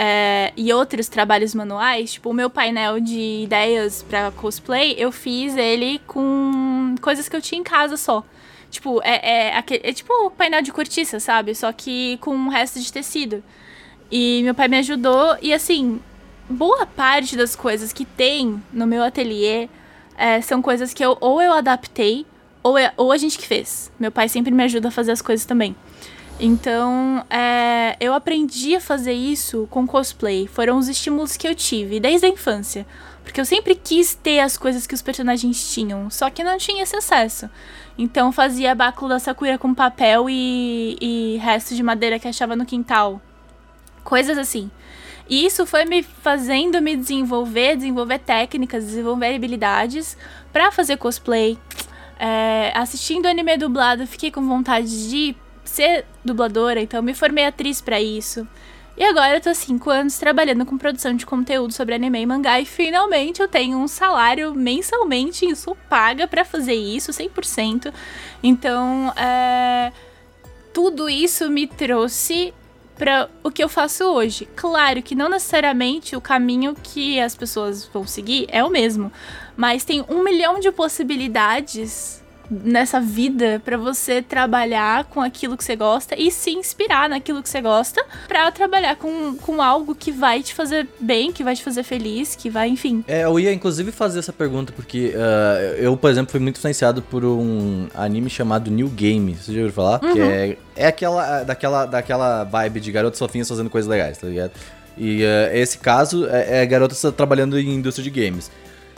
[0.00, 5.56] é, e outros trabalhos manuais, tipo o meu painel de ideias pra cosplay, eu fiz
[5.56, 8.22] ele com coisas que eu tinha em casa só.
[8.70, 11.52] Tipo, é, é, aque- é tipo o painel de cortiça, sabe?
[11.54, 13.42] Só que com um resto de tecido.
[14.10, 16.00] E meu pai me ajudou, e assim,
[16.48, 19.68] boa parte das coisas que tem no meu ateliê
[20.18, 22.26] é, são coisas que eu ou eu adaptei,
[22.62, 23.90] ou, é- ou a gente que fez.
[23.98, 25.74] Meu pai sempre me ajuda a fazer as coisas também.
[26.40, 30.46] Então, é, eu aprendi a fazer isso com cosplay.
[30.46, 32.86] Foram os estímulos que eu tive desde a infância.
[33.24, 36.82] Porque eu sempre quis ter as coisas que os personagens tinham, só que não tinha
[36.82, 37.50] esse acesso.
[37.98, 42.64] Então, fazia báculo da Sakura com papel e, e resto de madeira que achava no
[42.64, 43.20] quintal.
[44.02, 44.70] Coisas assim.
[45.28, 50.16] E isso foi me fazendo me desenvolver, desenvolver técnicas, desenvolver habilidades
[50.52, 51.58] pra fazer cosplay.
[52.18, 58.00] É, assistindo anime dublado, fiquei com vontade de ser dubladora, então me formei atriz pra
[58.00, 58.48] isso.
[58.96, 62.26] E agora eu tô há 5 anos trabalhando com produção de conteúdo sobre anime e
[62.26, 67.92] mangá e finalmente eu tenho um salário mensalmente, isso paga pra fazer isso 100%.
[68.42, 69.92] Então, é,
[70.74, 72.52] tudo isso me trouxe
[72.98, 74.48] para o que eu faço hoje.
[74.56, 79.12] Claro que não necessariamente o caminho que as pessoas vão seguir é o mesmo,
[79.56, 85.76] mas tem um milhão de possibilidades nessa vida para você trabalhar com aquilo que você
[85.76, 90.42] gosta e se inspirar naquilo que você gosta para trabalhar com, com algo que vai
[90.42, 93.04] te fazer bem, que vai te fazer feliz, que vai, enfim.
[93.06, 97.02] É, eu ia inclusive fazer essa pergunta porque ah, eu, por exemplo, fui muito influenciado
[97.02, 99.34] por um anime chamado New Game.
[99.34, 99.98] Você já ouviu falar?
[100.00, 104.52] Que é, é aquela, daquela, daquela vibe de garotas fofinhas fazendo coisas legais, tá ligado?
[104.96, 108.50] E ah, esse caso é, é garotas trabalhando em indústria de games.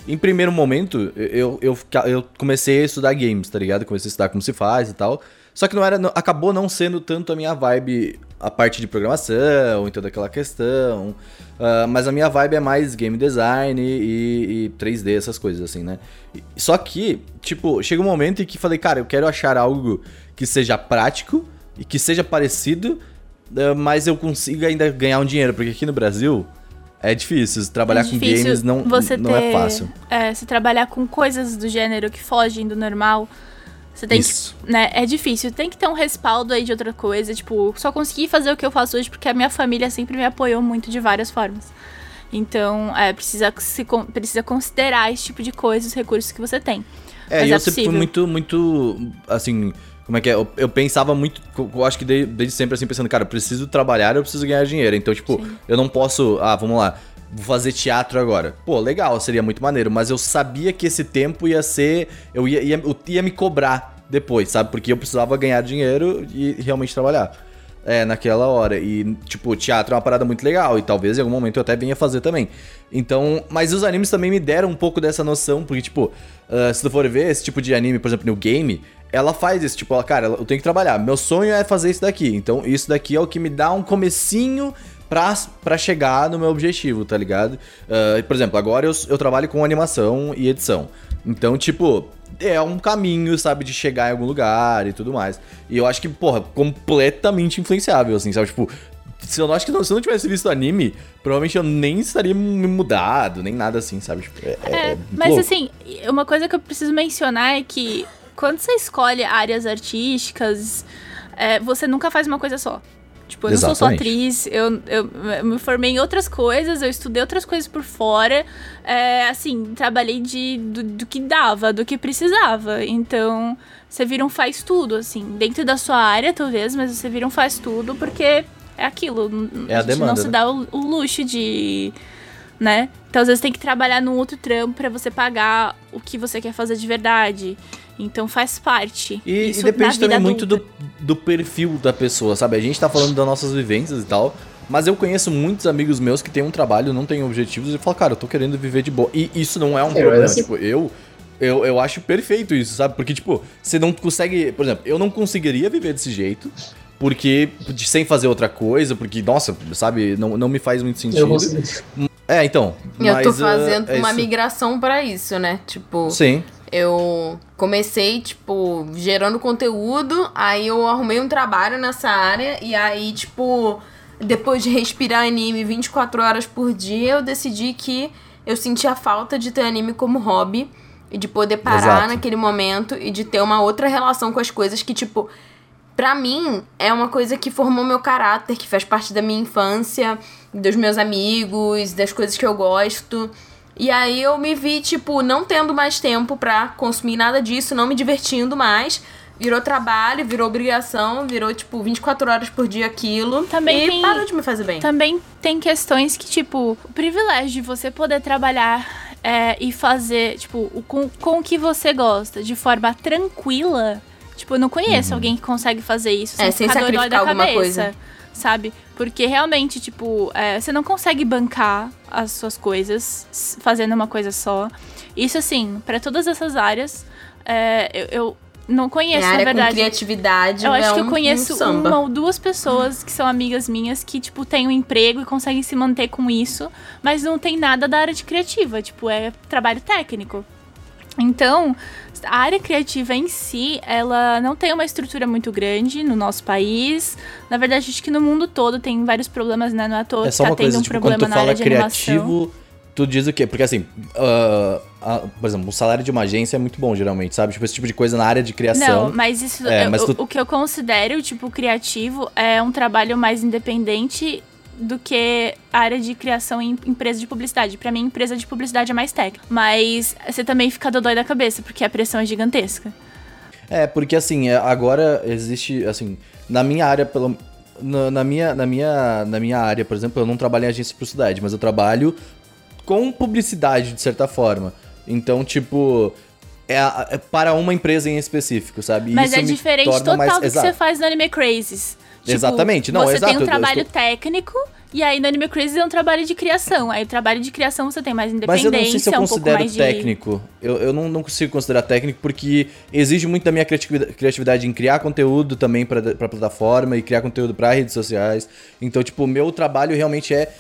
[0.09, 3.85] Em primeiro momento, eu, eu, eu comecei a estudar games, tá ligado?
[3.85, 5.21] Comecei a estudar como se faz e tal.
[5.55, 8.87] Só que não era, não- acabou não sendo tanto a minha vibe, a parte de
[8.87, 11.15] programação e toda aquela questão.
[11.59, 15.83] Ah, mas a minha vibe é mais game design e, e 3D, essas coisas assim,
[15.83, 15.99] né?
[16.57, 20.01] Só que, tipo, chega um momento em que falei, cara, eu quero achar algo
[20.35, 21.45] que seja prático
[21.79, 22.99] e que seja parecido,
[23.55, 26.47] ah, mas eu consiga ainda ganhar um dinheiro, porque aqui no Brasil
[27.03, 27.67] é difícil.
[27.69, 29.93] Trabalhar é com difícil games não, você não é ter- fácil.
[30.09, 33.29] É, se trabalhar com coisas do gênero que fogem do normal.
[33.95, 34.57] Você tem Isso.
[34.65, 34.73] que.
[34.73, 35.51] Né, é difícil.
[35.51, 37.35] Tem que ter um respaldo aí de outra coisa.
[37.35, 40.25] Tipo, só consegui fazer o que eu faço hoje porque a minha família sempre me
[40.25, 41.73] apoiou muito de várias formas.
[42.33, 46.85] Então, é, precisa, se, precisa considerar esse tipo de coisa, os recursos que você tem.
[47.29, 49.73] É, Mas e eu é sempre fui muito, muito, assim,
[50.11, 50.35] como é que é?
[50.35, 53.69] Eu, eu pensava muito, eu acho que desde, desde sempre, assim, pensando, cara, eu preciso
[53.69, 54.97] trabalhar, eu preciso ganhar dinheiro.
[54.97, 56.99] Então, tipo, eu não posso, ah, vamos lá,
[57.33, 58.57] vou fazer teatro agora.
[58.67, 62.61] Pô, legal, seria muito maneiro, mas eu sabia que esse tempo ia ser, eu ia,
[62.61, 64.73] ia, eu ia me cobrar depois, sabe?
[64.73, 67.47] Porque eu precisava ganhar dinheiro e realmente trabalhar.
[67.83, 68.79] É, naquela hora.
[68.79, 70.79] E, tipo, teatro é uma parada muito legal.
[70.79, 72.47] E talvez em algum momento eu até venha fazer também.
[72.93, 75.65] Então, mas os animes também me deram um pouco dessa noção.
[75.65, 76.13] Porque, tipo,
[76.51, 78.83] ah, se tu for ver esse tipo de anime, por exemplo, no game,
[79.13, 79.77] ela faz isso.
[79.77, 80.99] Tipo, ela, cara, eu tenho que trabalhar.
[80.99, 82.35] Meu sonho é fazer isso daqui.
[82.35, 84.75] Então, isso daqui é o que me dá um comecinho
[85.09, 87.59] pra, pra chegar no meu objetivo, tá ligado?
[87.89, 90.89] Ah, por exemplo, agora eu, eu trabalho com animação e edição.
[91.27, 92.09] Então, tipo,
[92.39, 95.41] é um caminho, sabe, de chegar em algum lugar e tudo mais.
[95.69, 98.47] E eu acho que, porra, completamente influenciável, assim, sabe?
[98.47, 98.71] Tipo,
[99.19, 102.01] se eu não acho que não, se eu não tivesse visto anime, provavelmente eu nem
[102.01, 104.23] estaria me mudado, nem nada assim, sabe?
[104.23, 105.41] Tipo, é, é, É, mas louco.
[105.41, 105.69] assim,
[106.09, 108.07] uma coisa que eu preciso mencionar é que
[108.41, 110.83] quando você escolhe áreas artísticas,
[111.37, 112.81] é, você nunca faz uma coisa só.
[113.29, 114.01] Tipo, eu não sou só Exatamente.
[114.01, 118.45] atriz, eu, eu, eu me formei em outras coisas, eu estudei outras coisas por fora.
[118.83, 122.83] É, assim, trabalhei de, do, do que dava, do que precisava.
[122.83, 123.57] Então,
[123.89, 125.37] você vira um faz tudo, assim.
[125.39, 129.31] Dentro da sua área, talvez, mas você vira um faz tudo porque é aquilo.
[129.69, 130.31] É a não demanda, se né?
[130.31, 131.93] dá o, o luxo de
[132.61, 132.91] né?
[133.09, 136.41] Então, às vezes, tem que trabalhar num outro trampo pra você pagar o que você
[136.41, 137.57] quer fazer de verdade.
[138.03, 139.21] Então, faz parte.
[139.27, 140.65] E, e depende vida também muito do,
[141.01, 142.57] do perfil da pessoa, sabe?
[142.57, 144.35] A gente tá falando das nossas vivências e tal,
[144.69, 147.99] mas eu conheço muitos amigos meus que têm um trabalho, não têm objetivos e falam,
[147.99, 149.11] cara, eu tô querendo viver de boa.
[149.13, 150.17] E isso não é um É, problema.
[150.23, 150.91] mas assim- Tipo, eu
[151.41, 152.95] Eu, eu acho perfeito isso, sabe?
[152.95, 154.53] Porque, tipo, você não consegue.
[154.53, 156.53] Por exemplo, eu não conseguiria viver desse jeito.
[156.99, 157.49] Porque.
[157.67, 161.21] de- Sem fazer outra coisa, porque, nossa, sabe, não, não me faz muito sentido.
[161.33, 162.09] Eu.
[162.29, 162.75] É, então.
[163.01, 164.17] Eu tô mas, ah, fazendo é uma isso.
[164.21, 165.61] migração pra isso, né?
[165.67, 166.45] Tipo, Sim.
[166.73, 173.81] Eu comecei, tipo, gerando conteúdo, aí eu arrumei um trabalho nessa área, e aí, tipo,
[174.21, 178.13] depois de respirar anime 24 horas por dia, eu decidi que
[178.47, 180.71] eu sentia falta de ter anime como hobby
[181.11, 182.09] e de poder parar Exato.
[182.09, 185.29] naquele momento e de ter uma outra relação com as coisas que, tipo,
[186.01, 190.19] Pra mim, é uma coisa que formou meu caráter, que faz parte da minha infância,
[190.51, 193.31] dos meus amigos, das coisas que eu gosto.
[193.81, 197.87] E aí eu me vi, tipo, não tendo mais tempo pra consumir nada disso, não
[197.87, 199.03] me divertindo mais.
[199.39, 203.45] Virou trabalho, virou obrigação, virou, tipo, 24 horas por dia aquilo.
[203.47, 204.81] Também e tem- parou de me fazer bem.
[204.81, 208.87] Também tem questões que, tipo, o privilégio de você poder trabalhar
[209.25, 214.01] é, e fazer, tipo, o- com, com o que você gosta, de forma tranquila.
[214.37, 217.95] Tipo, eu não conheço alguém que consegue fazer isso É, sem sacrificar alguma coisa.
[218.33, 218.73] Sabe?
[218.97, 224.69] Porque realmente, tipo, é, você não consegue bancar as suas coisas fazendo uma coisa só.
[225.17, 227.05] Isso, assim, pra todas essas áreas,
[227.45, 228.37] é, eu, eu
[228.71, 229.75] não conheço, na área com verdade.
[229.75, 230.65] criatividade.
[230.65, 234.05] Eu acho é que eu conheço um uma ou duas pessoas que são amigas minhas
[234.05, 236.71] que, tipo, têm um emprego e conseguem se manter com isso,
[237.03, 240.45] mas não tem nada da área de criativa, tipo, é trabalho técnico.
[241.21, 241.75] Então,
[242.25, 247.17] a área criativa em si, ela não tem uma estrutura muito grande no nosso país.
[247.49, 249.87] Na verdade, acho que no mundo todo tem vários problemas, né?
[249.89, 251.29] Não é à toa É só tá uma tendo coisa, um tipo, problema quando tu
[251.29, 252.05] na fala área de animação.
[252.05, 252.53] criativo,
[252.95, 253.47] tu diz o quê?
[253.47, 257.35] Porque assim, ah, ah, por exemplo, o salário de uma agência é muito bom, geralmente,
[257.35, 257.53] sabe?
[257.53, 259.09] Tipo, esse tipo de coisa na área de criação.
[259.09, 259.67] Não, mas isso.
[259.67, 263.43] É, eu- mas o- tu- O que eu considero, tipo, criativo é um trabalho mais
[263.43, 264.43] independente
[264.81, 267.77] do que a área de criação em empresa de publicidade.
[267.77, 269.45] Pra mim, empresa de publicidade é mais técnica.
[269.49, 272.93] Mas você também fica dodói da cabeça, porque a pressão é gigantesca.
[273.69, 276.19] É, porque assim, é, agora existe, assim,
[276.49, 277.37] na minha área, pelo,
[277.81, 280.91] na, na minha, na, minha, na minha área, por exemplo, eu não trabalho em agência
[280.93, 282.17] de publicidade, mas eu trabalho
[282.85, 284.73] com publicidade, de certa forma.
[285.07, 286.13] Então, tipo,
[286.67, 286.77] é,
[287.11, 289.13] é para uma empresa em específico, sabe?
[289.13, 290.67] Mas isso é diferente total mais- do que Exato.
[290.67, 291.97] você faz no Anime Crazes.
[292.23, 294.57] Tipo, Exatamente, não, Você exato, tem um trabalho estou- técnico,
[294.93, 296.91] e aí no Anime Crazes é um trabalho de criação.
[296.91, 299.13] Aí o trabalho de criação você tem mais Mas independência, eu não sei se eu
[299.13, 299.79] um pouco considero mais de...
[299.79, 300.43] técnico.
[300.61, 304.99] Eu, eu não, não consigo considerar técnico porque exige muito da minha criatividade, em criar
[304.99, 308.49] conteúdo também pra, pra plataforma e criar conteúdo pra redes sociais.
[308.83, 310.53] Então, tipo, o meu trabalho realmente é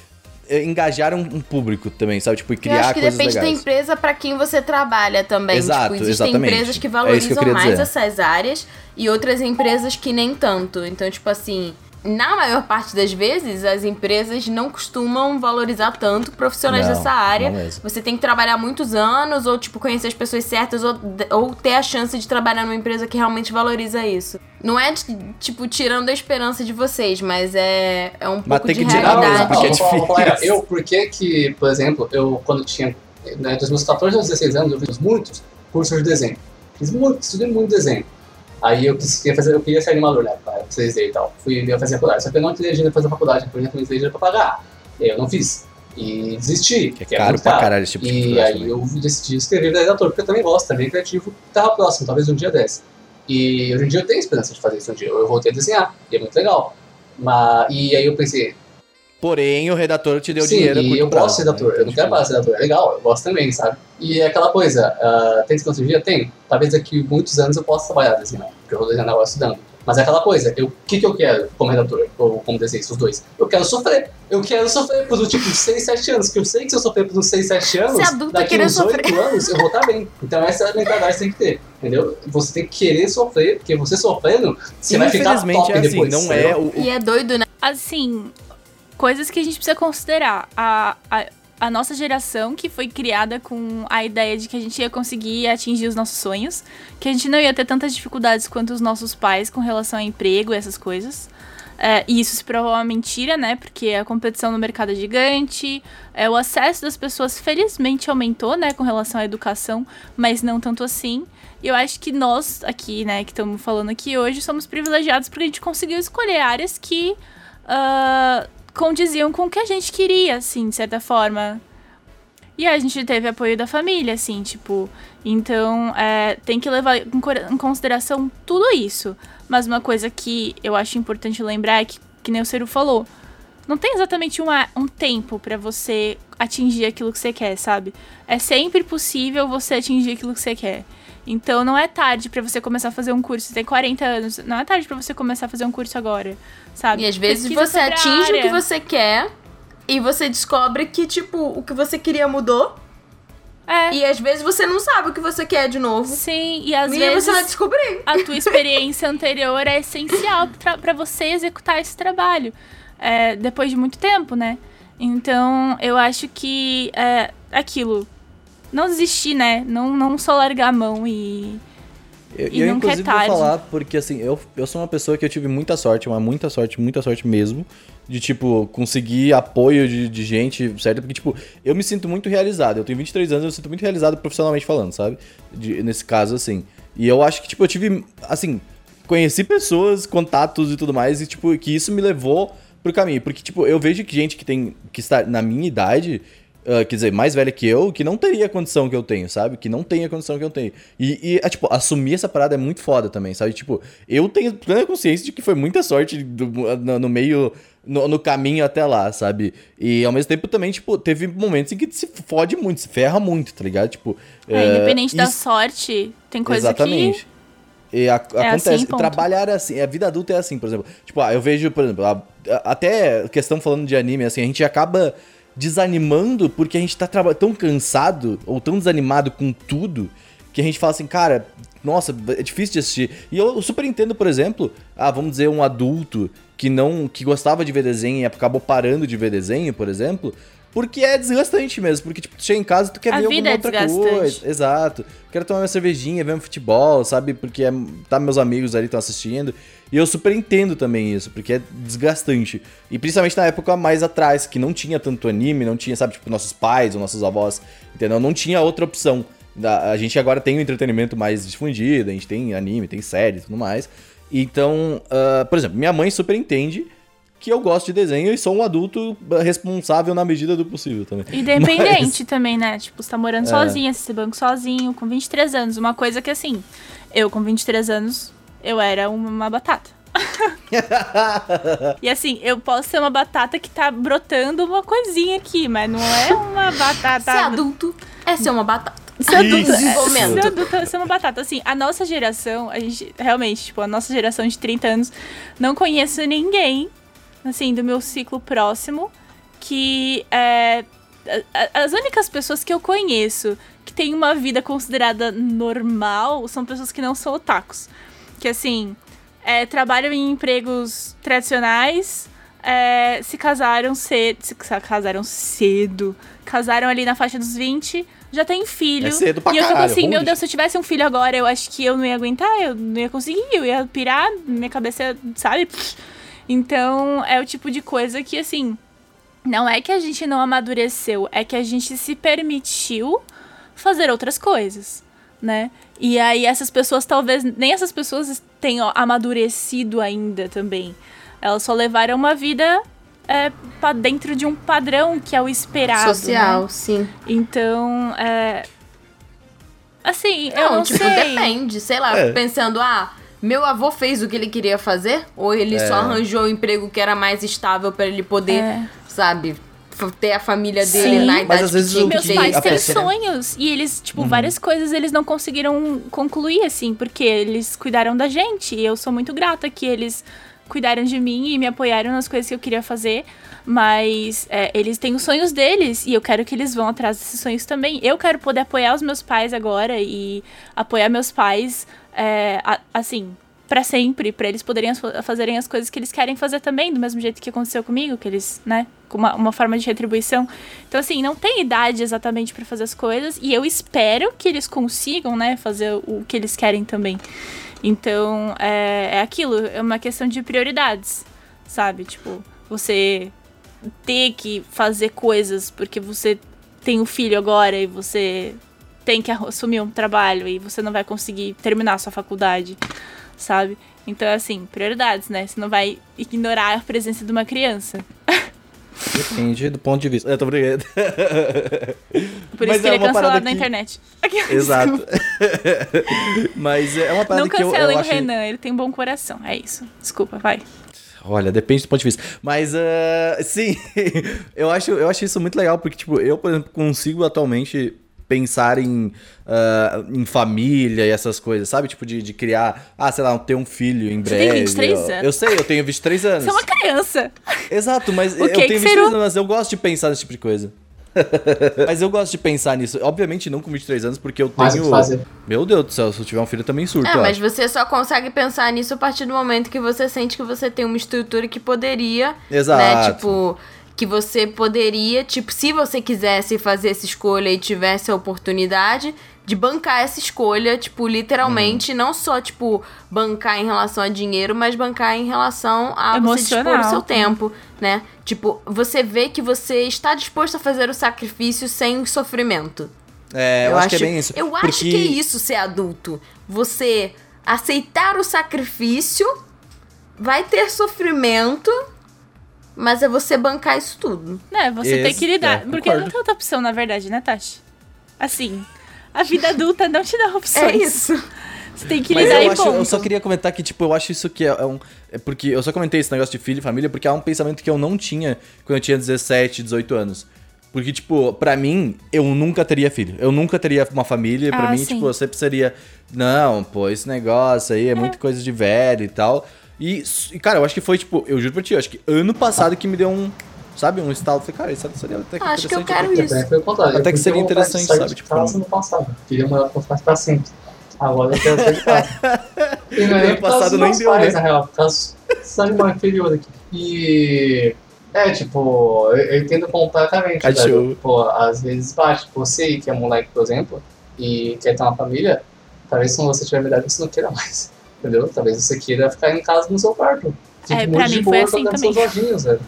[0.50, 2.38] engajar um, um público também, sabe?
[2.38, 3.54] Tipo, e Eu criar acho que coisas depende legais.
[3.54, 5.56] da empresa pra quem você trabalha também.
[5.58, 6.52] Exato, tipo, existem exatamente.
[6.52, 7.82] empresas que É que eu valorizam queria mais dizer.
[7.82, 10.84] essas áreas e outras empresas que nem tanto.
[10.84, 11.72] Então, tipo assim,
[12.02, 17.70] na maior parte das vezes, as empresas não costumam valorizar tanto profissionais Não, dessa área.
[17.82, 20.98] Você tem que trabalhar muitos anos, ou, tipo, conhecer as pessoas certas, ou,
[21.30, 24.40] ou ter a chance de trabalhar numa empresa que realmente valoriza isso.
[24.62, 24.94] Não é,
[25.38, 29.14] tipo, tirando a esperança de vocês, mas é, é um pouco tem de que tirar
[29.14, 29.52] Não, mesmo, realidade.
[29.52, 30.54] porque é difícil.
[30.54, 32.96] Eu, por que que, por exemplo, eu quando tinha,
[33.36, 35.42] né, dos meus 14 aos 16 anos, eu fiz muitos
[35.72, 36.36] cursos de desenho.
[36.78, 38.04] Fiz muito, estudei muito desenho.
[38.62, 41.34] Aí eu queria fazer, eu queria ser animador, né, pra 3D e tal.
[41.38, 43.62] Fui eu fazer faculdade, só que eu não tinha dinheiro pra fazer faculdade, porque eu
[43.62, 44.64] não tinha dinheiro pra pagar.
[44.98, 45.66] E aí eu não fiz.
[45.96, 48.68] E desisti, Que é que caro pra caralho esse tipo de E aí também.
[48.68, 52.34] eu decidi escrever redator, porque eu também gosto, também é criativo, tava próximo, talvez um
[52.34, 52.82] dia desse.
[53.28, 55.08] E hoje em dia eu tenho esperança de fazer isso um dia.
[55.08, 56.76] Eu voltei a desenhar, e é muito legal.
[57.18, 58.54] Mas, e aí eu pensei,
[59.20, 61.50] Porém, o redator te deu Sim, dinheiro e eu prazo, gosto de né?
[61.52, 63.76] redator, eu Então, não quero parar de redator, é legal, eu gosto também, sabe?
[64.00, 66.00] E é aquela coisa, ah, tem tecnologia?
[66.00, 66.32] Tem.
[66.48, 69.58] Talvez daqui muitos anos eu possa trabalhar desenhando, porque eu vou desenhar agora estudando.
[69.84, 72.92] Mas é aquela coisa, eu- o que, que eu quero como redator, ou como desenhista,
[72.92, 73.24] os dois?
[73.38, 74.10] Eu quero sofrer.
[74.30, 77.06] Eu quero sofrer por tipo 6, 7 anos, que eu sei que se eu sofrer
[77.08, 79.18] por uns 6, 7 anos, adulto é daqui uns 8 sofrer.
[79.18, 80.06] anos eu vou estar bem.
[80.22, 82.16] Então essa é a mentalidade que você tem que ter, entendeu?
[82.28, 86.10] Você tem que querer sofrer, porque você sofrendo, você vai ficar top é assim, depois.
[86.12, 87.44] não é o, o- E é doido, né?
[87.60, 88.30] assim,
[89.00, 90.46] coisas que a gente precisa considerar.
[90.54, 91.26] A, a,
[91.58, 95.46] a nossa geração, que foi criada com a ideia de que a gente ia conseguir
[95.48, 96.62] atingir os nossos sonhos,
[97.00, 100.02] que a gente não ia ter tantas dificuldades quanto os nossos pais com relação a
[100.02, 101.30] emprego e essas coisas.
[101.78, 103.56] É, e isso se provou uma mentira, né?
[103.56, 105.82] Porque a competição no mercado é gigante,
[106.12, 110.84] é, o acesso das pessoas felizmente aumentou, né, com relação à educação, mas não tanto
[110.84, 111.24] assim.
[111.62, 115.44] E eu acho que nós aqui, né, que estamos falando aqui hoje, somos privilegiados porque
[115.44, 117.16] a gente conseguiu escolher áreas que
[117.72, 118.46] ah,
[118.80, 121.60] condiziam com o que a gente queria, assim, de certa forma.
[122.56, 124.88] E a gente teve apoio da família, assim, tipo.
[125.22, 129.14] Então, é, tem que levar em consideração tudo isso.
[129.46, 133.06] Mas uma coisa que eu acho importante lembrar é que, que nem o Ciro falou,
[133.68, 137.92] não tem exatamente uma, um tempo pra você atingir aquilo que você quer, sabe?
[138.26, 140.86] É sempre possível você atingir aquilo que você quer.
[141.26, 143.46] Então não é tarde pra você começar a fazer um curso.
[143.48, 146.36] Você tem 40 anos, não é tarde pra você começar a fazer um curso agora,
[146.74, 147.02] sabe?
[147.02, 149.30] E às vezes Pesquisa você atinge o que você quer
[149.86, 152.74] e você descobre que, tipo, o que você queria mudou.
[153.66, 153.94] É.
[153.94, 156.12] E às vezes você não sabe o que você quer de novo.
[156.12, 158.02] Sim, e às e vezes você vai descobrir.
[158.04, 162.52] a tua experiência anterior é essencial pra pra você executar esse trabalho.
[162.98, 164.58] é, depois de muito tempo, né?
[164.98, 168.06] Então, eu acho que é aquilo.
[168.72, 169.64] Não desistir, né?
[169.66, 171.58] Não, não só largar a mão e.
[172.38, 173.26] Eu, E eu nunca é inclusive vou tarde.
[173.32, 176.48] falar porque assim, eu, eu sou uma pessoa que eu tive muita sorte, uma muita
[176.48, 177.66] sorte, muita sorte mesmo,
[178.08, 181.00] de tipo, conseguir apoio de, de gente, certo?
[181.00, 182.76] Porque, tipo, eu me sinto muito realizado.
[182.78, 185.18] Eu tenho 23 anos, eu me sinto muito realizado profissionalmente falando, sabe?
[185.52, 186.62] De- nesse caso, assim.
[186.96, 188.60] E eu acho que, tipo, eu tive, assim,
[189.08, 193.20] conheci pessoas, contatos e tudo mais, e, tipo, que isso me levou pro caminho.
[193.20, 196.22] Porque, tipo, eu vejo que gente que tem, que está na minha idade,
[196.66, 199.28] ah, quer dizer, mais velha que eu, que não teria a condição que eu tenho,
[199.28, 199.56] sabe?
[199.56, 200.72] Que não tem a condição que eu tenho.
[200.98, 203.52] E, e, ah, tipo, assumir essa parada é muito foda também, sabe?
[203.52, 206.46] Tipo, eu tenho plena consciência de que foi muita sorte do-
[206.76, 207.52] no, no meio,
[207.86, 209.54] no, no caminho até lá, sabe?
[209.78, 213.18] E ao mesmo tempo também, tipo, teve momentos em que se fode muito, se ferra
[213.18, 213.88] muito, tá ligado?
[213.88, 217.26] Tipo, É, eh, independente da sorte, tem coisa Exatamente.
[217.92, 218.98] E a- acontece, assim, ponto.
[219.00, 220.86] trabalhar é assim, a vida adulta é assim, por exemplo.
[221.04, 224.44] Tipo, ah, eu vejo, por exemplo, a- a- até questão falando de anime, assim, a
[224.44, 225.12] gente acaba
[225.56, 230.10] desanimando porque a gente tá tão cansado ou tão desanimado com tudo
[230.52, 231.46] que a gente fala assim, cara,
[231.82, 233.10] nossa, é difícil de assistir.
[233.30, 237.64] E eu super entendo, por exemplo, ah, vamos dizer, um adulto que não que gostava
[237.64, 240.34] de ver desenho e acabou parando de ver desenho, por exemplo,
[240.72, 243.26] porque é desgastante mesmo, porque tipo, tu chega em casa e tu quer A ver
[243.26, 244.48] alguma é outra coisa.
[244.48, 245.04] Exato.
[245.32, 247.34] Quero tomar minha cervejinha, ver um futebol, sabe?
[247.34, 247.72] Porque é,
[248.08, 249.52] tá meus amigos ali estão assistindo.
[249.90, 252.62] E eu super entendo também isso, porque é desgastante.
[252.88, 256.30] E principalmente na época mais atrás, que não tinha tanto anime, não tinha, sabe, tipo,
[256.30, 257.60] nossos pais ou nossos avós,
[257.94, 258.20] entendeu?
[258.20, 259.24] Não tinha outra opção.
[259.62, 263.40] A gente agora tem um entretenimento mais difundido, a gente tem anime, tem série e
[263.40, 263.88] tudo mais.
[264.30, 266.86] Então, ah, por exemplo, minha mãe super entende
[267.40, 271.24] que eu gosto de desenho e sou um adulto responsável na medida do possível também.
[271.32, 272.78] Independente também, né?
[272.78, 273.48] Tipo, você tá morando É.
[273.50, 275.76] sozinha, você banco sozinho, com 23 anos.
[275.78, 276.62] Uma coisa que, assim,
[277.14, 278.30] eu com 23 anos,
[278.62, 279.90] eu era uma batata.
[282.02, 286.00] e assim, eu posso ser uma batata que tá brotando uma coisinha aqui, mas não
[286.00, 287.32] é uma batata.
[287.32, 287.94] Ser adulto
[288.26, 289.00] é ser uma batata.
[289.20, 289.72] Ser adulto, Isso.
[289.72, 290.32] é, Desenvolvimento.
[290.42, 291.40] ser adulto é ser uma batata.
[291.40, 295.12] Assim, a nossa geração, a gente, realmente, tipo, a nossa geração de 30 anos,
[295.58, 296.88] não conheço ninguém,
[297.44, 299.10] assim, do meu ciclo próximo,
[299.58, 300.84] que é.
[301.74, 307.02] As únicas pessoas que eu conheço que têm uma vida considerada normal são pessoas que
[307.02, 307.88] não são otakus.
[308.38, 308.96] Que, assim,
[309.44, 312.28] é, trabalham em empregos tradicionais,
[312.62, 318.64] é, se casaram cedo, se casaram cedo, casaram ali na faixa dos 20, já tem
[318.66, 319.08] filho.
[319.08, 321.36] É cedo pra e eu tô assim, meu Deus, se eu tivesse um filho agora,
[321.36, 324.70] eu acho que eu não ia aguentar, eu não ia conseguir, eu ia pirar, minha
[324.70, 325.68] cabeça, sabe?
[326.52, 328.76] Então, é o tipo de coisa que, assim,
[329.44, 333.20] não é que a gente não amadureceu, é que a gente se permitiu
[333.76, 335.04] fazer outras coisas,
[335.40, 335.70] né?
[336.00, 340.92] E aí essas pessoas talvez nem essas pessoas tenham amadurecido ainda também.
[341.40, 342.82] Elas só levaram uma vida
[343.28, 346.12] é, para dentro de um padrão que é o esperado.
[346.16, 346.68] Social, né?
[346.68, 347.08] sim.
[347.28, 348.64] Então, é.
[350.02, 351.10] Assim, eu Não, não tipo, sei.
[351.34, 351.80] depende.
[351.80, 352.32] Sei lá, É.
[352.32, 353.12] pensando, ah,
[353.42, 355.24] meu avô fez o que ele queria fazer?
[355.36, 355.86] Ou ele É.
[355.88, 358.88] só arranjou um emprego que era mais estável pra ele poder, É.
[359.08, 359.56] sabe,
[360.18, 361.24] ter a família dele Sim.
[361.26, 364.24] na Mas idade às vezes que tinha Meus que pais têm sonhos e eles, tipo,
[364.24, 369.12] várias coisas eles não conseguiram concluir, assim, porque eles cuidaram da gente e eu sou
[369.12, 370.24] muito grata que eles
[370.70, 373.24] cuidaram de mim e me apoiaram nas coisas que eu queria fazer,
[373.66, 377.40] mas é, eles têm os sonhos deles e eu quero que eles vão atrás desses
[377.40, 378.00] sonhos também.
[378.02, 380.42] Eu quero poder apoiar os meus pais agora e
[380.74, 383.36] apoiar meus pais, é, a- assim,
[383.68, 384.92] pra sempre, pra eles poderem
[385.22, 388.26] fazerem as coisas que eles querem fazer também, do mesmo jeito que aconteceu comigo, que
[388.26, 390.48] eles, né, com uma, uma forma de retribuição.
[390.88, 394.66] Então, assim, não tem idade exatamente pra fazer as coisas e eu espero que eles
[394.66, 397.16] consigam, né, fazer o que eles querem também.
[397.82, 401.24] Então, é, é aquilo, é uma questão de prioridades,
[401.66, 402.04] sabe?
[402.04, 403.30] Tipo, você
[404.04, 406.38] ter que fazer coisas porque você
[406.84, 408.54] tem um filho agora e você
[409.10, 412.78] tem que assumir um trabalho e você não vai conseguir terminar a sua faculdade,
[413.36, 413.76] sabe?
[414.06, 415.48] Então, assim, prioridades, né?
[415.48, 417.98] Você não vai ignorar a presença de uma criança.
[419.16, 420.30] Depende do ponto de vista.
[420.30, 420.84] Eu tô brincando.
[422.56, 424.00] Por Mas isso que é ele é cancelado parada na que- internet.
[424.48, 425.04] Exato.
[426.54, 428.10] Mas é uma parada Não que eu, eu cancelem o acho...
[428.12, 429.40] Renan, ele tem bom coração.
[429.44, 429.84] É isso.
[430.00, 430.62] Desculpa, vai.
[431.24, 432.22] Olha, depende do ponto de vista.
[432.40, 432.78] Mas, uh,
[433.42, 433.76] sim,
[434.54, 437.94] eu acho, eu acho isso muito legal, porque, tipo, eu, por exemplo, consigo atualmente
[438.30, 441.88] pensar em, uh, em família e essas coisas, sabe?
[441.88, 444.52] Tipo, de, de criar, ah, sei lá, ter um filho em Você breve.
[444.52, 445.24] tem 23 eu, anos?
[445.24, 446.44] Eu sei, eu tenho 23 anos.
[446.44, 447.32] Você é uma criança.
[447.68, 449.02] Exato, mas O eu tenho que 23 será?
[449.08, 450.72] anos, mas eu gosto de pensar nesse tipo de coisa.
[451.88, 453.00] mas eu gosto de pensar nisso.
[453.02, 455.20] Obviamente não com 23 anos, porque eu tenho.
[455.44, 457.08] Meu Deus do céu, se eu tiver um filho eu também surto.
[457.08, 460.44] É, mas você só consegue pensar nisso a partir do momento que você sente que
[460.44, 462.80] você tem uma estrutura que poderia, Exato.
[462.80, 463.58] né, tipo,
[464.00, 469.54] que você poderia, tipo, se você quisesse fazer essa escolha e tivesse a oportunidade de
[469.54, 471.08] bancar essa escolha, tipo, Uhum.
[471.10, 476.44] literalmente, não só, tipo, bancar em relação a dinheiro, mas bancar em relação a você
[476.44, 476.86] dispor Emocional.
[476.86, 478.00] o seu tempo, né?
[478.24, 482.90] Tipo, você vê que você está disposto a fazer o sacrifício sem sofrimento.
[483.34, 484.32] É, eu, acho, que é bem isso.
[484.34, 484.90] Eu acho porque...
[484.92, 486.18] que é isso ser adulto.
[486.48, 487.12] Você
[487.44, 489.26] aceitar o sacrifício,
[490.18, 491.70] vai ter sofrimento,
[492.76, 494.40] mas é você bancar isso tudo.
[494.50, 495.54] Né, você tem Esse- que lidar.
[495.54, 496.00] é, porque concordo.
[496.02, 497.60] não tem outra opção, na verdade, né, Tati?
[498.18, 498.64] Assim,
[499.12, 500.64] a vida adulta não te dá opções.
[500.72, 501.22] É isso.
[501.74, 502.76] Você tem que Mas lidar eu, e acho, ponto.
[502.76, 504.78] eu só queria comentar que, tipo, eu acho isso que é um.
[505.10, 507.62] É porque eu só comentei esse negócio de filho e família porque é um pensamento
[507.62, 510.26] que eu não tinha quando eu tinha 17, 18 anos.
[510.72, 513.16] Porque, tipo, pra mim, eu nunca teria filho.
[513.18, 514.50] Eu nunca teria uma família.
[514.50, 514.94] Pra Ah, mim, sim.
[514.94, 515.74] tipo, eu sempre seria.
[516.12, 519.48] Não, pô, esse negócio aí é, muito coisa de velho e tal.
[519.80, 522.00] E, e, cara, eu acho que foi, tipo, eu juro pra ti, eu acho que
[522.06, 523.30] ano passado que me deu um.
[523.76, 524.38] Sabe, um estalo.
[524.38, 526.08] Eu Falei, cara, isso seria até que Acho que eu interessante.
[526.10, 526.34] quero isso.
[526.34, 526.98] Até foi o contrário.
[526.98, 529.16] Até que Eu seria interessante, sabe, tipo, casa no passado.
[529.26, 530.50] Queria morar os pais pra sempre.
[530.98, 532.08] Agora eu quero sair de casa.
[532.90, 534.32] E não é nem No por causa passado dos nem deu, pais, né?
[534.32, 534.66] na real.
[534.66, 535.14] Por causa
[535.44, 536.48] só de uma inferior aqui.
[536.72, 537.74] E...
[538.12, 540.98] É, tipo, eu, eu entendo completamente, velho.
[541.00, 542.28] Pô, às vezes bate.
[542.34, 543.80] Você que é moleque, por exemplo,
[544.18, 545.42] e quer ter uma família,
[545.88, 547.70] talvez se você tiver idade você não queira mais.
[548.00, 548.28] Entendeu?
[548.28, 550.34] Talvez você queira ficar em casa no seu quarto.
[550.62, 551.92] Fique É, muito pra de mim boa foi assim também.
[551.92, 552.60] seus joguinhos, velho.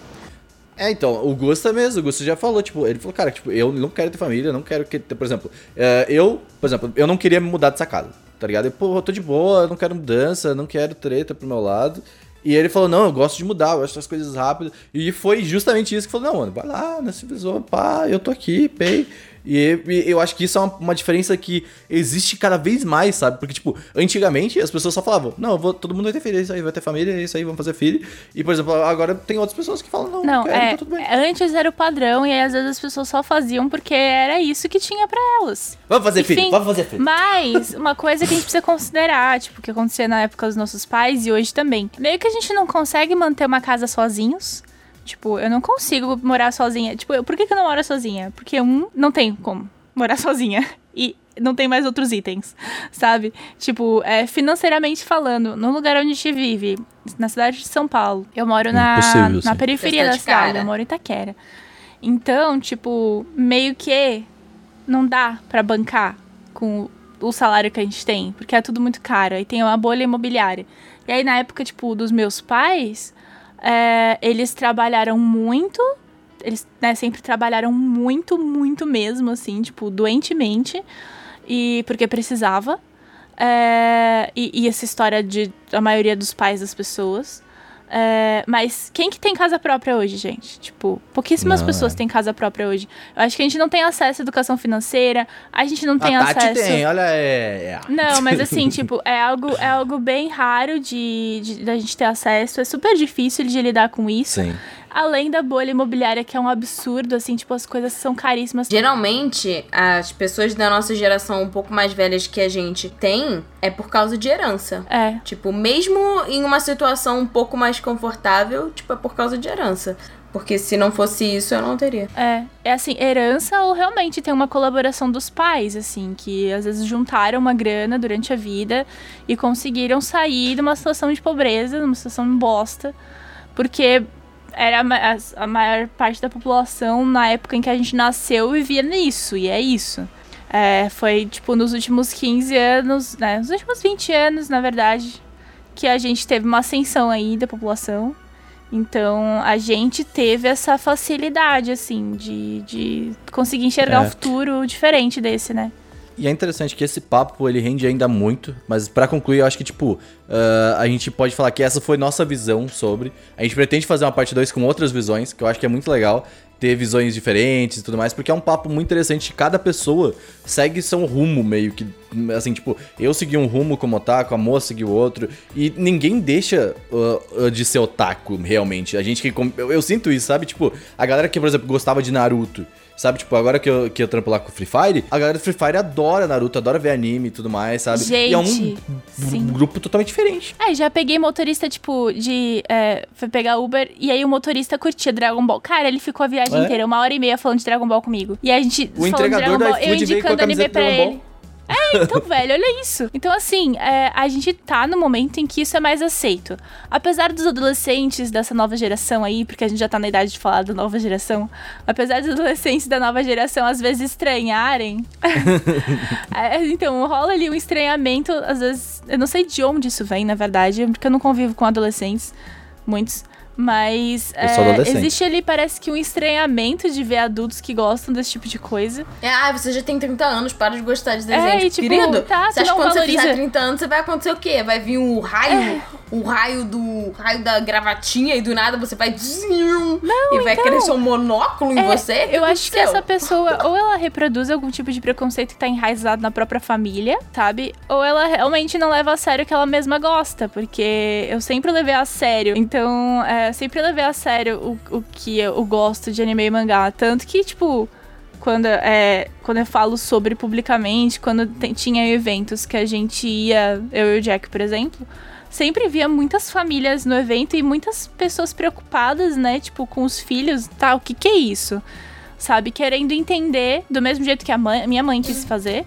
[0.76, 3.72] É, então, o Gusta mesmo, o Gusta já falou, tipo, ele falou, cara, tipo, eu
[3.72, 7.16] não quero ter família, não quero que, por exemplo, é, eu, por exemplo, eu não
[7.16, 8.08] queria me mudar dessa casa,
[8.40, 8.64] tá ligado?
[8.66, 11.60] Eu, pô, eu tô de boa, eu não quero mudança, não quero treta pro meu
[11.60, 12.02] lado.
[12.44, 14.72] E ele falou, não, eu gosto de mudar, eu gosto das coisas rápidas.
[14.92, 18.30] E foi justamente isso que falou, não, mano, vai lá, na civilizou, pá, eu tô
[18.30, 19.06] aqui, pei.
[19.44, 23.16] E, e eu acho que isso é uma, uma diferença que existe cada vez mais,
[23.16, 23.38] sabe?
[23.38, 26.42] Porque, tipo, antigamente as pessoas só falavam, não, vou, todo mundo vai ter filho, é
[26.42, 28.06] isso aí, vai ter família, é isso aí, vamos fazer filho.
[28.34, 30.94] E, por exemplo, agora tem outras pessoas que falam, não, Não, quero, é, tá tudo
[30.94, 31.04] bem.
[31.10, 34.68] antes era o padrão e aí às vezes as pessoas só faziam porque era isso
[34.68, 35.76] que tinha pra elas.
[35.88, 37.02] Vamos fazer filho, Enfim, vamos fazer filho.
[37.02, 40.84] Mas uma coisa que a gente precisa considerar, tipo, que acontecia na época dos nossos
[40.84, 41.90] pais e hoje também.
[41.98, 44.62] Meio que a gente não consegue manter uma casa sozinhos.
[45.04, 46.94] Tipo, eu não consigo morar sozinha.
[46.96, 48.32] Tipo, eu- por que, que eu não moro sozinha?
[48.36, 50.64] Porque um, não tem como morar sozinha.
[50.94, 52.54] E não tem mais outros itens,
[52.90, 53.32] sabe?
[53.58, 56.78] Tipo, é, financeiramente falando, no lugar onde a gente vive,
[57.18, 59.56] na cidade de São Paulo, eu moro na, Impossível, na sim.
[59.56, 60.58] periferia da cidade, cara.
[60.58, 61.34] eu moro em Itaquera.
[62.02, 64.24] Então, tipo, meio que
[64.86, 66.16] não dá pra bancar
[66.52, 66.88] com
[67.20, 69.34] o salário que a gente tem, porque é tudo muito caro.
[69.34, 70.66] Aí tem uma bolha imobiliária.
[71.08, 73.14] E aí, na época, tipo, dos meus pais,
[73.62, 75.80] é, eles trabalharam muito.
[76.42, 80.82] Eles né, sempre trabalharam muito, muito mesmo, assim, tipo, doentemente.
[81.46, 82.80] E porque precisava.
[83.36, 87.42] É, e, e essa história de a maioria dos pais das pessoas.
[87.94, 90.58] É, mas quem que tem casa própria hoje, gente?
[90.58, 91.96] Tipo, pouquíssimas Não, pessoas é.
[91.96, 92.88] têm casa própria hoje.
[93.14, 96.16] Eu acho que a gente não tem acesso à educação financeira, a gente não tem
[96.16, 96.70] a Tati acesso.
[96.70, 97.78] tem, olha, é...
[97.78, 97.80] é.
[97.90, 102.06] Não, mas assim, tipo, é algo, é algo bem raro de, de da gente ter
[102.06, 102.62] acesso.
[102.62, 104.40] É super difícil de lidar com isso.
[104.40, 104.56] Sim.
[104.94, 108.68] Além da bolha imobiliária, que é um absurdo, assim, tipo, as coisas são caríssimas.
[108.70, 113.70] Geralmente, as pessoas da nossa geração um pouco mais velhas que a gente tem é
[113.70, 114.84] por causa de herança.
[114.90, 115.18] É.
[115.24, 119.96] Tipo, mesmo em uma situação um pouco mais confortável, tipo, é por causa de herança.
[120.32, 122.08] Porque se não fosse isso, eu não teria.
[122.16, 126.86] É, é assim, herança ou realmente tem uma colaboração dos pais, assim, que às vezes
[126.86, 128.86] juntaram uma grana durante a vida
[129.28, 132.94] e conseguiram sair de uma situação de pobreza, de uma situação bosta,
[133.54, 134.02] porque
[134.54, 138.82] era a, a maior parte da população na época em que a gente nasceu vivia
[138.82, 140.08] nisso, e é isso.
[140.50, 145.20] É, foi, tipo, nos últimos 15 anos, né, nos últimos 20 anos, na verdade,
[145.74, 148.14] que a gente teve uma ascensão aí da população.
[148.70, 154.06] Então, a gente teve essa facilidade, assim, de, de conseguir enxergar É.
[154.06, 155.70] um futuro diferente desse, né?
[156.16, 159.56] E é interessante que esse papo, ele rende ainda muito, mas pra concluir, eu acho
[159.56, 159.98] que, tipo,
[160.28, 163.12] ah, a gente pode falar que essa foi nossa visão sobre.
[163.36, 165.68] A gente pretende fazer uma parte 2 com outras visões, que eu acho que é
[165.68, 166.26] muito legal.
[166.58, 169.32] ter visões diferentes e tudo mais, porque é um papo muito interessante.
[169.32, 171.84] Cada pessoa segue seu rumo, meio que.
[172.36, 175.28] Assim, tipo, eu segui um rumo como otaku, a moça seguiu outro.
[175.56, 178.96] E ninguém deixa uh, uh, de ser otaku, realmente.
[178.96, 179.34] A gente que.
[179.56, 180.46] Eu, eu sinto isso, sabe?
[180.46, 182.64] Tipo, a galera que, por exemplo, gostava de Naruto.
[182.96, 185.38] Sabe, tipo, agora que eu, que eu trampo lá com o Free Fire, a galera
[185.38, 188.02] do Free Fire adora Naruto, adora ver anime e tudo mais, sabe?
[188.10, 188.78] e é um Gente,
[189.08, 189.46] sim.
[189.46, 190.54] grupo totalmente diferente.
[190.58, 192.62] É, já peguei motorista, tipo, de.
[192.68, 195.60] É, foi pegar Uber e aí o motorista curtia Dragon Ball.
[195.60, 196.64] Cara, ele ficou a viagem É?
[196.64, 198.38] inteira, uma hora e meia falando de Dragon Ball comigo.
[198.42, 198.92] E a gente.
[198.96, 201.20] O entregador Dragon do Ball, eu iFood veio com a indicando anime pra Dragon ele.
[201.68, 203.08] É, então, velho, olha isso.
[203.14, 206.56] Então, assim, é, a gente tá no momento em que isso é mais aceito.
[206.90, 210.38] Apesar dos adolescentes dessa nova geração aí, porque a gente já tá na idade de
[210.38, 211.48] falar da nova geração,
[211.86, 215.04] apesar dos adolescentes da nova geração às vezes estranharem.
[216.34, 219.02] é, então, rola ali um estranhamento, às vezes.
[219.08, 222.34] Eu não sei de onde isso vem, na verdade, porque eu não convivo com adolescentes,
[222.86, 223.24] muitos.
[223.56, 228.48] Mas é, existe ali, parece que um estranhamento de ver adultos que gostam desse tipo
[228.48, 229.04] de coisa.
[229.20, 231.46] É, ah, você já tem 30 anos, para de gostar de desenho.
[231.46, 233.22] É, e, tipo, Querido, tá, você acha não que quando você valoriza.
[233.22, 234.62] fizer 30 anos, você vai acontecer o quê?
[234.62, 235.82] Vai vir um raio, É.
[236.12, 239.98] um raio do raio da gravatinha e do nada você vai zzum,
[240.30, 240.64] e vai então.
[240.64, 242.26] crescer um monóculo em É, você?
[242.26, 245.66] O eu acho que essa pessoa, ou ela reproduz algum tipo de preconceito que tá
[245.66, 247.74] enraizado na própria família, sabe?
[247.88, 251.72] Ou ela realmente não leva a sério o que ela mesma gosta, porque eu sempre
[251.72, 252.54] levei a sério.
[252.58, 254.58] Então, é, sempre levei a sério
[254.90, 256.90] o, o que eu gosto de anime e mangá.
[256.90, 257.88] Tanto que, tipo,
[258.38, 264.16] quando, é, quando eu falo sobre publicamente, quando tinha eventos que a gente ia, eu
[264.16, 265.06] e o Jack, por exemplo,
[265.52, 270.66] sempre via muitas famílias no evento e muitas pessoas preocupadas, né, tipo, com os filhos,
[270.78, 271.80] tá, o que que é isso?
[272.38, 275.84] Sabe, querendo entender do mesmo jeito que a mãe- minha mãe quis fazer.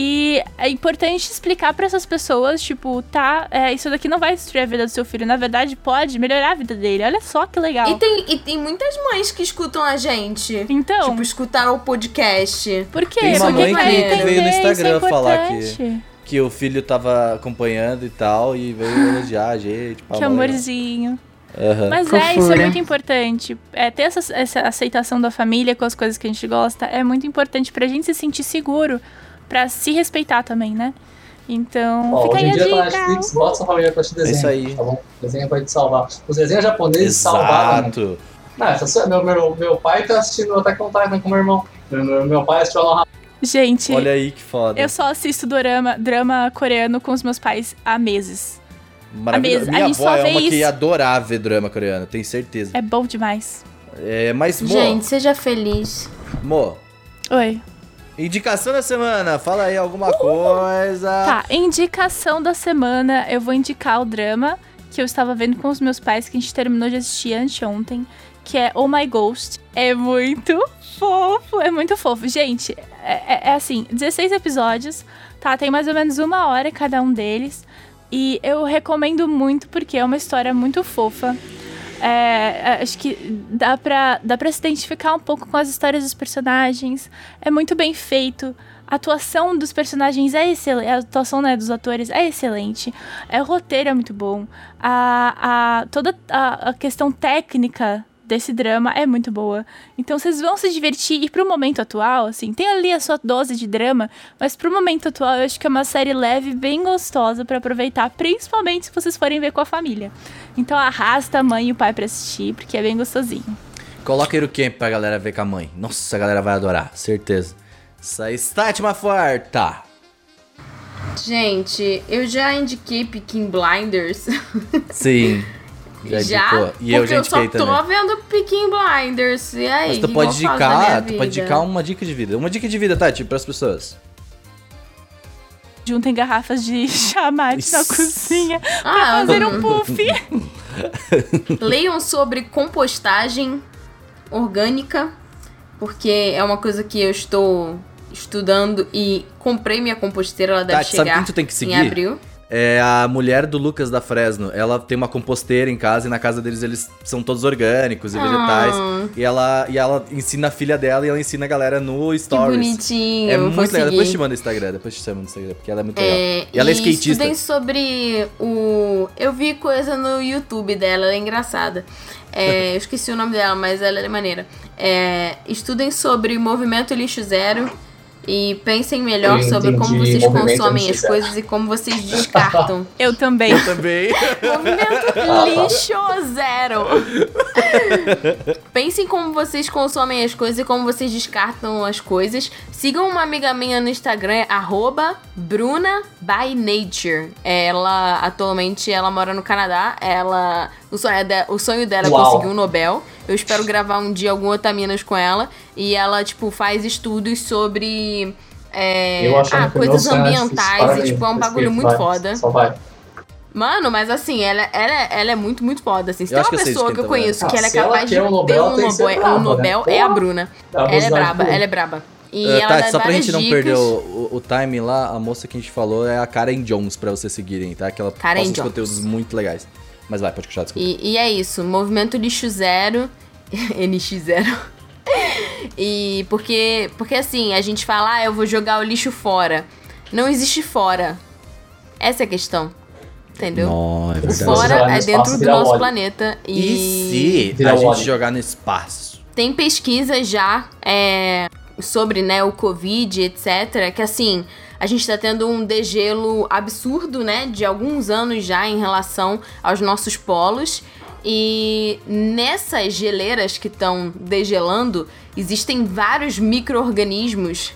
[0.00, 4.60] E é importante explicar pra essas pessoas, tipo, tá, é, isso daqui não vai destruir
[4.62, 7.02] a vida do seu filho, na verdade pode melhorar a vida dele.
[7.02, 7.88] Olha só que legal.
[7.90, 10.66] E tem, e tem muitas mães que escutam a gente.
[10.68, 12.86] Então, Tipo, escutaram o podcast.
[12.92, 13.18] por quê?
[13.20, 16.00] Tem uma Porque mãe que entender, veio no é Instagram falar que-.
[16.28, 20.02] Que o filho tava acompanhando e tal, e veio elogiar a gente.
[20.02, 21.18] Que amorzinho.
[21.58, 21.88] Aham.
[21.88, 23.56] Mas é, isso é muito importante.
[23.72, 27.02] É, ter essa, essa aceitação da família com as coisas que a gente gosta é
[27.02, 29.00] muito importante pra gente se sentir seguro,
[29.48, 30.92] pra se respeitar também, né?
[31.48, 32.98] Então, Ó, fica hoje aí em a dia tá.
[32.98, 34.74] Netflix, bota sua família pra assistir É isso aí.
[34.74, 35.02] Tá bom?
[35.22, 36.08] Desenho pode te salvar.
[36.28, 37.82] Os desenhos japoneses salvaram.
[37.84, 37.88] né?
[37.88, 38.18] Exato.
[38.58, 41.64] Não, essa meu, meu, meu pai tá assistindo Attack on Titan com meu irmão.
[41.90, 43.06] Meu, meu, pai assistiu a
[43.42, 44.80] Gente, Olha aí que foda.
[44.80, 48.60] eu só assisto drama, drama coreano com os meus pais há meses.
[49.14, 49.68] Maravilhoso.
[49.68, 50.56] a Minha gente avó só é vê uma que isso.
[50.56, 52.72] ia adorar ver drama coreano, tenho certeza.
[52.74, 53.64] É bom demais.
[54.00, 56.08] É, mas, Mo, Gente, seja feliz.
[56.42, 56.76] Mo,
[57.30, 57.60] Oi.
[58.18, 61.08] indicação da semana, fala aí alguma coisa.
[61.08, 64.58] Tá, indicação da semana, eu vou indicar o drama
[64.90, 68.06] que eu estava vendo com os meus pais, que a gente terminou de assistir anteontem,
[68.48, 69.60] que é Oh My Ghost.
[69.76, 70.58] É muito
[70.98, 72.26] fofo, é muito fofo.
[72.26, 72.74] Gente,
[73.04, 75.04] é, é- é assim, 16 episódios,
[75.38, 75.54] tá?
[75.58, 77.66] Tem mais ou menos uma hora cada um deles.
[78.10, 81.36] E eu recomendo muito porque é uma história muito fofa.
[82.00, 83.16] É, acho que
[83.50, 87.10] dá pra, dá pra se identificar um pouco com as histórias dos personagens.
[87.42, 88.56] É muito bem feito.
[88.86, 90.88] A atuação dos personagens é excelente.
[90.88, 92.94] A atuação né, dos atores é excelente.
[93.28, 94.46] É, o roteiro é muito bom.
[94.80, 99.64] A, a, toda a, a questão técnica desse drama é muito boa.
[99.96, 101.22] Então vocês vão se divertir.
[101.24, 105.08] E pro momento atual, assim, tem ali a sua dose de drama, mas pro momento
[105.08, 109.16] atual eu acho que é uma série leve, bem gostosa pra aproveitar, principalmente se vocês
[109.16, 110.12] forem ver com a família.
[110.56, 113.44] Então arrasta a mãe e o pai pra assistir, porque é bem gostosinho.
[114.04, 115.70] Coloca Camp pra galera ver com a mãe.
[115.76, 117.56] Nossa, a galera vai adorar, certeza.
[118.00, 119.82] Isso aí, Stat Maforta.
[121.24, 124.26] Gente, eu já indiquei Peaky Blinders.
[124.90, 125.44] Sim.
[126.04, 126.46] Já, Já?
[126.46, 126.72] indicou.
[126.80, 127.86] E eu porque já eu só tô também.
[127.86, 129.52] vendo Peaky Blinders.
[129.54, 132.36] E aí, Mas tu pode indicar, tu pode indicar uma dica de vida.
[132.36, 133.96] Uma dica de vida, Tati, pras pessoas.
[135.84, 139.96] Juntem garrafas de chamate na cozinha pra Ah, fazer um puff.
[141.60, 143.62] Leiam sobre compostagem
[144.30, 145.10] orgânica,
[145.78, 147.78] porque é uma coisa que eu estou
[148.12, 151.56] estudando e comprei minha composteira, ela deve Tati, sabe chegar quem tu tem que em
[151.56, 151.74] seguir?
[151.74, 152.18] abril.
[152.50, 154.50] É a mulher do Lucas da Fresno.
[154.54, 158.18] Ela tem uma composteira em casa e na casa deles eles são todos orgânicos e
[158.18, 158.74] vegetais.
[158.74, 162.10] Ah, E ela, e ela ensina a filha dela e ela ensina a galera no
[162.12, 162.56] que Stories.
[162.56, 163.30] bonitinho.
[163.30, 163.70] É muito legal.
[163.70, 163.90] seguir.
[163.90, 166.16] Depois te manda o Instagram, depois te chama no Instagram, porque ela é muito legal.
[166.16, 167.10] É, E ela é e skatista.
[167.10, 169.08] estudem sobre o.
[169.18, 171.84] Eu vi coisa no YouTube dela, ela é engraçada.
[172.32, 174.46] É, eu esqueci o nome dela, mas ela é maneira.
[174.78, 177.70] É, estudem sobre o movimento lixo zero
[178.30, 182.86] e pensem melhor Eu sobre como vocês consomem as coisas e como vocês descartam.
[182.98, 183.58] Eu também.
[183.64, 184.10] Também.
[184.44, 185.94] movimento lixo
[186.34, 186.84] zero.
[188.72, 192.50] Pensem como vocês consomem as coisas e como vocês descartam as coisas.
[192.70, 197.32] Sigam uma amiga minha no Instagram, arroba Bruna by Nature.
[197.42, 199.96] Ela, atualmente, ela mora no Canadá.
[200.00, 203.02] Ela, o sonho, de- o sonho dela é conseguir um Nobel.
[203.28, 205.48] Eu espero gravar um dia algum Otaminas com ela.
[205.76, 208.34] E ela, tipo, faz estudos sobre...
[208.72, 211.96] é, ah, coisas ambientais e, tipo, é um bagulho muito vai.
[211.96, 212.36] foda.
[212.36, 212.74] Só vai.
[213.54, 216.26] Mano, mas assim, ela, ela, ela é muito, muito foda, assim.
[216.26, 217.08] Se Eu tem uma pessoa que eu falando.
[217.08, 219.28] conheço Ah, que ela é se ela capaz de um ter Nobel, um, Nobel, braba,
[219.34, 219.44] um né?
[219.44, 220.08] Nobel, é a.
[220.08, 220.50] Bruna.
[220.70, 222.02] Dá Ela é braba, ela é braba.
[222.30, 223.54] E Ah, ela tá, dá só pra gente não dicas.
[223.54, 226.62] perder o, o, o time lá, a moça que a gente falou é a Karen
[226.62, 227.90] Jones pra vocês seguirem, tá?
[227.90, 228.68] Que ela Karen posta Jones.
[228.70, 229.66] conteúdos muito legais.
[230.08, 230.88] Mas vai, pode continuar, desculpa.
[230.88, 233.10] E, e é isso, movimento lixo zero,
[233.76, 234.56] NX zero.
[235.76, 239.64] e porque, porque assim, a gente fala, ah, eu vou jogar o lixo fora.
[240.12, 241.18] Não existe fora.
[242.00, 242.72] Essa é a questão.
[243.34, 243.68] Entendeu?
[243.68, 244.38] Não, é o verdade.
[244.38, 245.78] Jogar fora é espaço dentro do vira nosso óleo.
[245.78, 246.38] planeta.
[246.46, 246.62] E
[247.10, 248.04] se Virar a gente óleo.
[248.04, 249.08] jogar no espaço?
[249.38, 251.48] tem pesquisa já é,
[251.78, 254.44] sobre né, o Covid, etc., que assim,
[254.80, 259.80] a gente tá tendo um degelo absurdo, né, de alguns anos já em relação aos
[259.80, 260.82] nossos polos.
[261.24, 267.72] E nessas geleiras que estão degelando, existem vários micro-organismos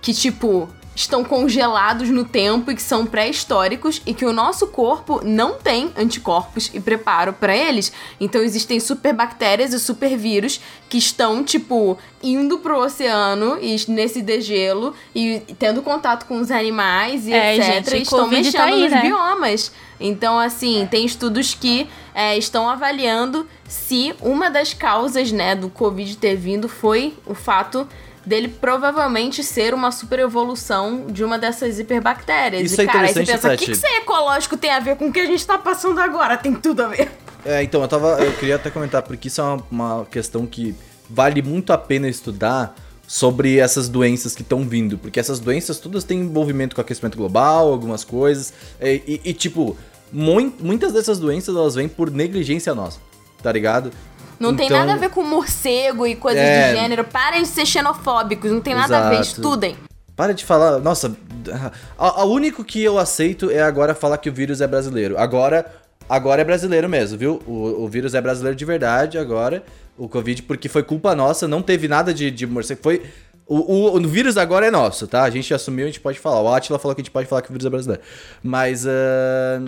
[0.00, 5.20] que, tipo, estão congelados no tempo e que são pré-históricos e que o nosso corpo
[5.22, 7.92] não tem anticorpos e preparo para eles.
[8.18, 15.42] Então existem superbactérias e supervírus que estão, tipo, indo pro oceano e nesse degelo e
[15.58, 17.66] tendo contato com os animais e É, etc.
[17.66, 19.02] gente, e estão Covid mexendo tá aí, nos né?
[19.02, 19.72] biomas.
[20.00, 26.16] Então, assim, tem estudos que é, estão avaliando se uma das causas, né, do Covid
[26.16, 27.86] ter vindo foi o fato
[28.26, 32.72] dele provavelmente ser uma super evolução de uma dessas hiperbactérias.
[32.72, 34.80] Isso e, é cara, aí você interessante, pensa, o que, que ser ecológico tem a
[34.80, 36.36] ver com o que a gente tá passando agora?
[36.36, 37.10] Tem tudo a ver.
[37.44, 38.18] É, então, eu tava.
[38.22, 40.74] Eu queria até comentar, porque isso é uma, uma questão que
[41.08, 42.74] vale muito a pena estudar
[43.06, 44.98] sobre essas doenças que estão vindo.
[44.98, 48.52] Porque essas doenças todas têm envolvimento com aquecimento global, algumas coisas.
[48.80, 49.76] E, e- e, tipo,
[50.12, 52.98] mui- muitas dessas doenças elas vêm por negligência nossa.
[53.40, 53.92] Tá ligado?
[54.38, 56.72] Não tem Então- nada a ver com morcego e coisas É.
[56.72, 57.04] de gênero.
[57.04, 59.40] Parem de ser xenofóbicos, não tem nada a ver, Exato.
[59.40, 59.76] estudem.
[60.14, 60.78] Para de falar.
[60.78, 61.14] Nossa,
[61.98, 65.18] a, a único que eu aceito é agora falar que o vírus é brasileiro.
[65.18, 65.66] Agora,
[66.08, 67.42] agora é brasileiro mesmo, viu?
[67.46, 69.62] O, o vírus é brasileiro de verdade agora.
[69.98, 72.80] O Covid, porque foi culpa nossa, não teve nada de, de morcego.
[72.82, 73.02] Foi.
[73.46, 75.22] O, o, o vírus agora é nosso, tá?
[75.22, 76.40] A gente assumiu, a gente pode falar.
[76.42, 78.02] O Atila falou que a gente pode falar que o vírus é brasileiro.
[78.42, 78.86] Mas.
[78.86, 79.62] ah,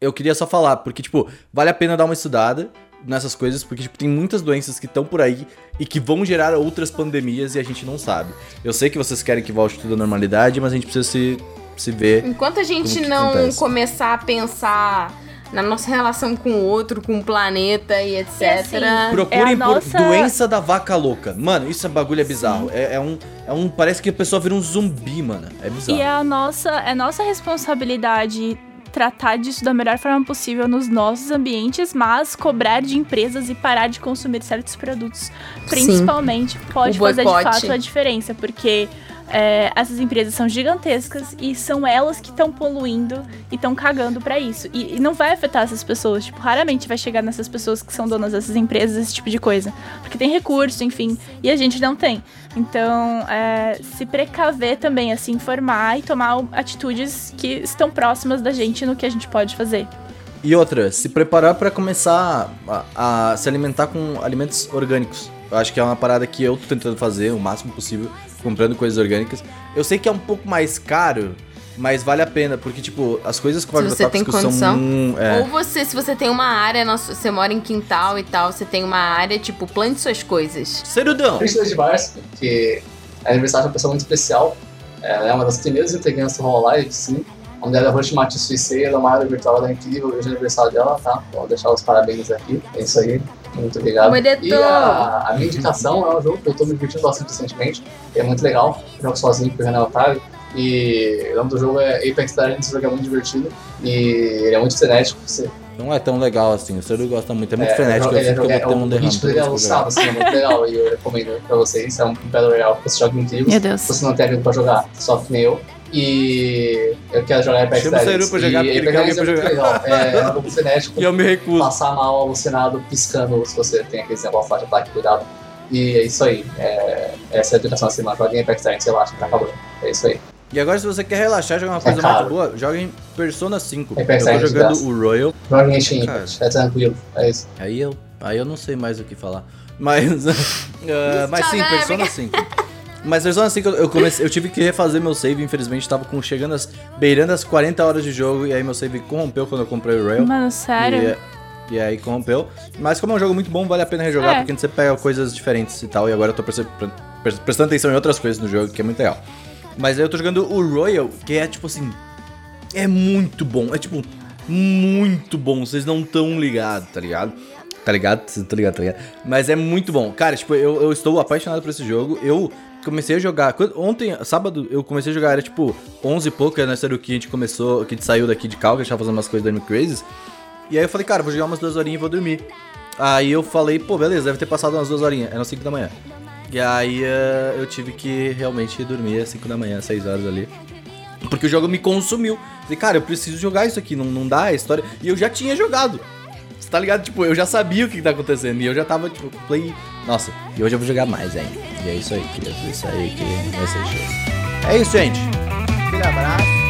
[0.00, 2.70] eu queria só falar, porque, tipo, vale a pena dar uma estudada
[3.06, 5.46] nessas coisas, porque, tipo, tem muitas doenças que estão por aí
[5.78, 8.32] e que vão gerar outras pandemias e a gente não sabe.
[8.64, 11.36] Eu sei que vocês querem que volte tudo à normalidade, mas a gente precisa se,
[11.76, 12.24] se ver.
[12.26, 13.58] Enquanto a gente Como que não acontece?
[13.58, 15.22] começar a pensar
[15.52, 18.40] na nossa relação com o outro, com o planeta e etc.
[18.40, 18.76] E assim,
[19.14, 21.34] Procurem É a por nossa- doença da vaca louca.
[21.38, 22.70] Mano, isso é bagulho é bizarro.
[22.72, 23.68] É, é um, é um.
[23.68, 25.48] Parece que a pessoa vira um zumbi, mano.
[25.62, 25.98] É bizarro.
[25.98, 28.58] E é a nossa, é nossa responsabilidade
[28.92, 33.88] tratar disso da melhor forma possível nos nossos ambientes, mas cobrar de empresas e parar
[33.88, 35.32] de consumir certos produtos,
[35.68, 38.88] principalmente, pode O fazer de fato a diferença, porque
[39.32, 44.38] é, essas empresas são gigantescas e são elas que estão poluindo e estão cagando pra
[44.38, 44.68] isso.
[44.72, 48.06] E, e não vai afetar essas pessoas, tipo, raramente vai chegar nessas pessoas que são
[48.06, 49.72] donas dessas empresas, esse tipo de coisa.
[50.02, 52.22] Porque tem recurso, enfim, e a gente não tem.
[52.54, 58.84] Então, é, se precaver também, assim, informar e tomar atitudes que estão próximas da gente
[58.84, 59.88] no que a gente pode fazer.
[60.44, 65.30] E outra, se preparar pra começar a, a se alimentar com alimentos orgânicos.
[65.52, 68.10] Eu acho que é uma parada que eu tô tentando fazer o máximo possível,
[68.42, 69.44] comprando coisas orgânicas.
[69.76, 71.34] Eu sei que é um pouco mais caro,
[71.76, 74.72] mas vale a pena, porque, tipo, as coisas com Se você tem agrotóxicos são.
[74.72, 74.76] condição.
[74.76, 75.40] hum, é.
[75.40, 78.50] Ou você, se você tem uma área, na sua- você mora em quintal e tal,
[78.50, 80.80] você tem uma área, tipo, plante suas coisas.
[80.86, 81.36] Cerudão!
[81.36, 82.82] Cristina de Barça, que
[83.22, 84.56] é aniversário de uma pessoa muito especial.
[85.02, 87.22] Ela é uma das primeiras integrantes do Hololive, sim.
[87.58, 90.08] O nome dela é Rush Mati Suicei, ela é uma área virtual, ela é incrível.
[90.16, 91.22] Hoje é aniversário dela, tá?
[91.30, 92.58] Vou deixar os parabéns aqui.
[92.74, 93.20] É isso aí.
[93.54, 94.10] Muito obrigado.
[94.10, 94.44] Modesto.
[94.44, 97.82] E a, a minha indicação é um jogo que eu tô me divertindo bastante recentemente.
[98.14, 98.82] É muito legal.
[98.96, 100.22] Eu jogo sozinho porque o Renan é otário.
[100.54, 103.48] E o nome do jogo é Apex Legends, esse jogo é muito divertido.
[103.82, 105.20] E ele é muito frenético.
[105.26, 105.48] Você
[105.78, 108.26] Não é tão legal assim, o Ceru gosta muito, é muito é, frenético, eu ele
[108.26, 109.16] é, sinto que eu vou ter um o derrame.
[109.16, 110.68] dele é eu assim, é muito legal.
[110.68, 111.98] E eu recomendo pra vocês.
[111.98, 113.44] É um Battle Royale que você joga em.
[113.44, 113.80] Meu Deus.
[113.80, 115.60] Se você não tem amigo pra jogar, só que nem eu.
[115.92, 118.26] E eu quero jogar Apex Chama o Legends.
[118.26, 119.82] Ceru pra jogar, E porque ele quer Legends é alguém muito pra legal.
[119.84, 121.00] É, é um jogo frenético.
[121.00, 121.58] E eu me recuso.
[121.58, 125.26] Passar mal alucinado, piscando se você tem aqueles negócios lá de ataque, cuidado.
[125.70, 126.44] E é isso aí.
[126.58, 128.16] É, essa é a educação da semana.
[128.16, 129.52] Joga em Apex Legends, relaxa, tá acabando.
[129.82, 130.20] É isso aí.
[130.52, 133.58] E agora, se você quer relaxar, jogar uma coisa É muito boa, joga em Persona
[133.58, 134.00] 5.
[134.00, 135.34] Apex eu tô jogando o Royal.
[135.48, 136.06] Joga em Steam,
[136.40, 136.94] é tranquilo.
[137.16, 137.48] É isso.
[137.58, 139.44] Aí eu Aí eu não sei mais o que falar.
[139.78, 140.26] Mas.
[140.88, 142.10] ah, mas sim, Persona galera.
[142.10, 142.61] 5.
[143.04, 146.54] Mas Persona 5 eu comecei, eu tive que refazer meu save, infelizmente tava com chegando
[146.54, 149.98] as beirando as 40 horas de jogo e aí meu save corrompeu quando eu comprei
[149.98, 150.24] o Rail.
[150.26, 151.16] Mano, sério?
[151.70, 152.48] E, e aí corrompeu.
[152.78, 154.38] Mas como é um jogo muito bom, vale a pena rejogar, É.
[154.38, 156.08] porque você pega coisas diferentes e tal.
[156.08, 159.20] E agora eu tô prestando atenção em outras coisas no jogo, que é muito legal.
[159.76, 161.90] Mas aí eu tô jogando o Royal, que é tipo assim.
[162.74, 163.74] É muito bom.
[163.74, 164.02] É tipo,
[164.48, 165.64] muito bom.
[165.64, 167.32] Vocês não tão ligados, tá ligado?
[167.84, 168.20] Tá ligado?
[168.44, 169.02] Tá ligado, tá ligado?
[169.24, 170.12] Mas é muito bom.
[170.12, 172.18] Cara, tipo, eu, eu estou apaixonado por esse jogo.
[172.22, 172.50] Eu
[172.84, 173.54] comecei a jogar.
[173.76, 175.74] Ontem, sábado, eu comecei a jogar, era tipo
[176.04, 178.48] 11 e pouco, era nessa hora que a gente começou, que a gente saiu daqui
[178.48, 179.98] de cal, que a gente tava fazendo umas coisas do Anime.
[180.70, 182.44] E aí eu falei, cara, vou jogar umas duas horinhas e vou dormir.
[182.98, 185.32] Aí eu falei, pô, beleza, deve ter passado umas duas horinhas.
[185.32, 185.90] Eram 5 da manhã.
[186.50, 190.48] E aí eh, eu tive que realmente dormir às 5 da manhã, 6 horas ali.
[191.28, 192.38] Porque o jogo me consumiu.
[192.62, 194.84] Falei, cara, eu preciso jogar isso aqui, não, não dá a história.
[195.02, 196.00] E eu já tinha jogado.
[196.62, 197.02] Você tá ligado?
[197.02, 198.60] Tipo, eu já sabia o que, tá acontecendo.
[198.60, 199.74] E eu já tava, tipo, play.
[200.06, 201.58] Nossa, e hoje eu vou jogar mais ainda.
[201.84, 202.62] E é isso aí, queridos.
[202.62, 204.70] Isso aí que vai ser show.
[204.70, 205.18] É isso, gente.
[205.88, 206.61] Aquele abraço.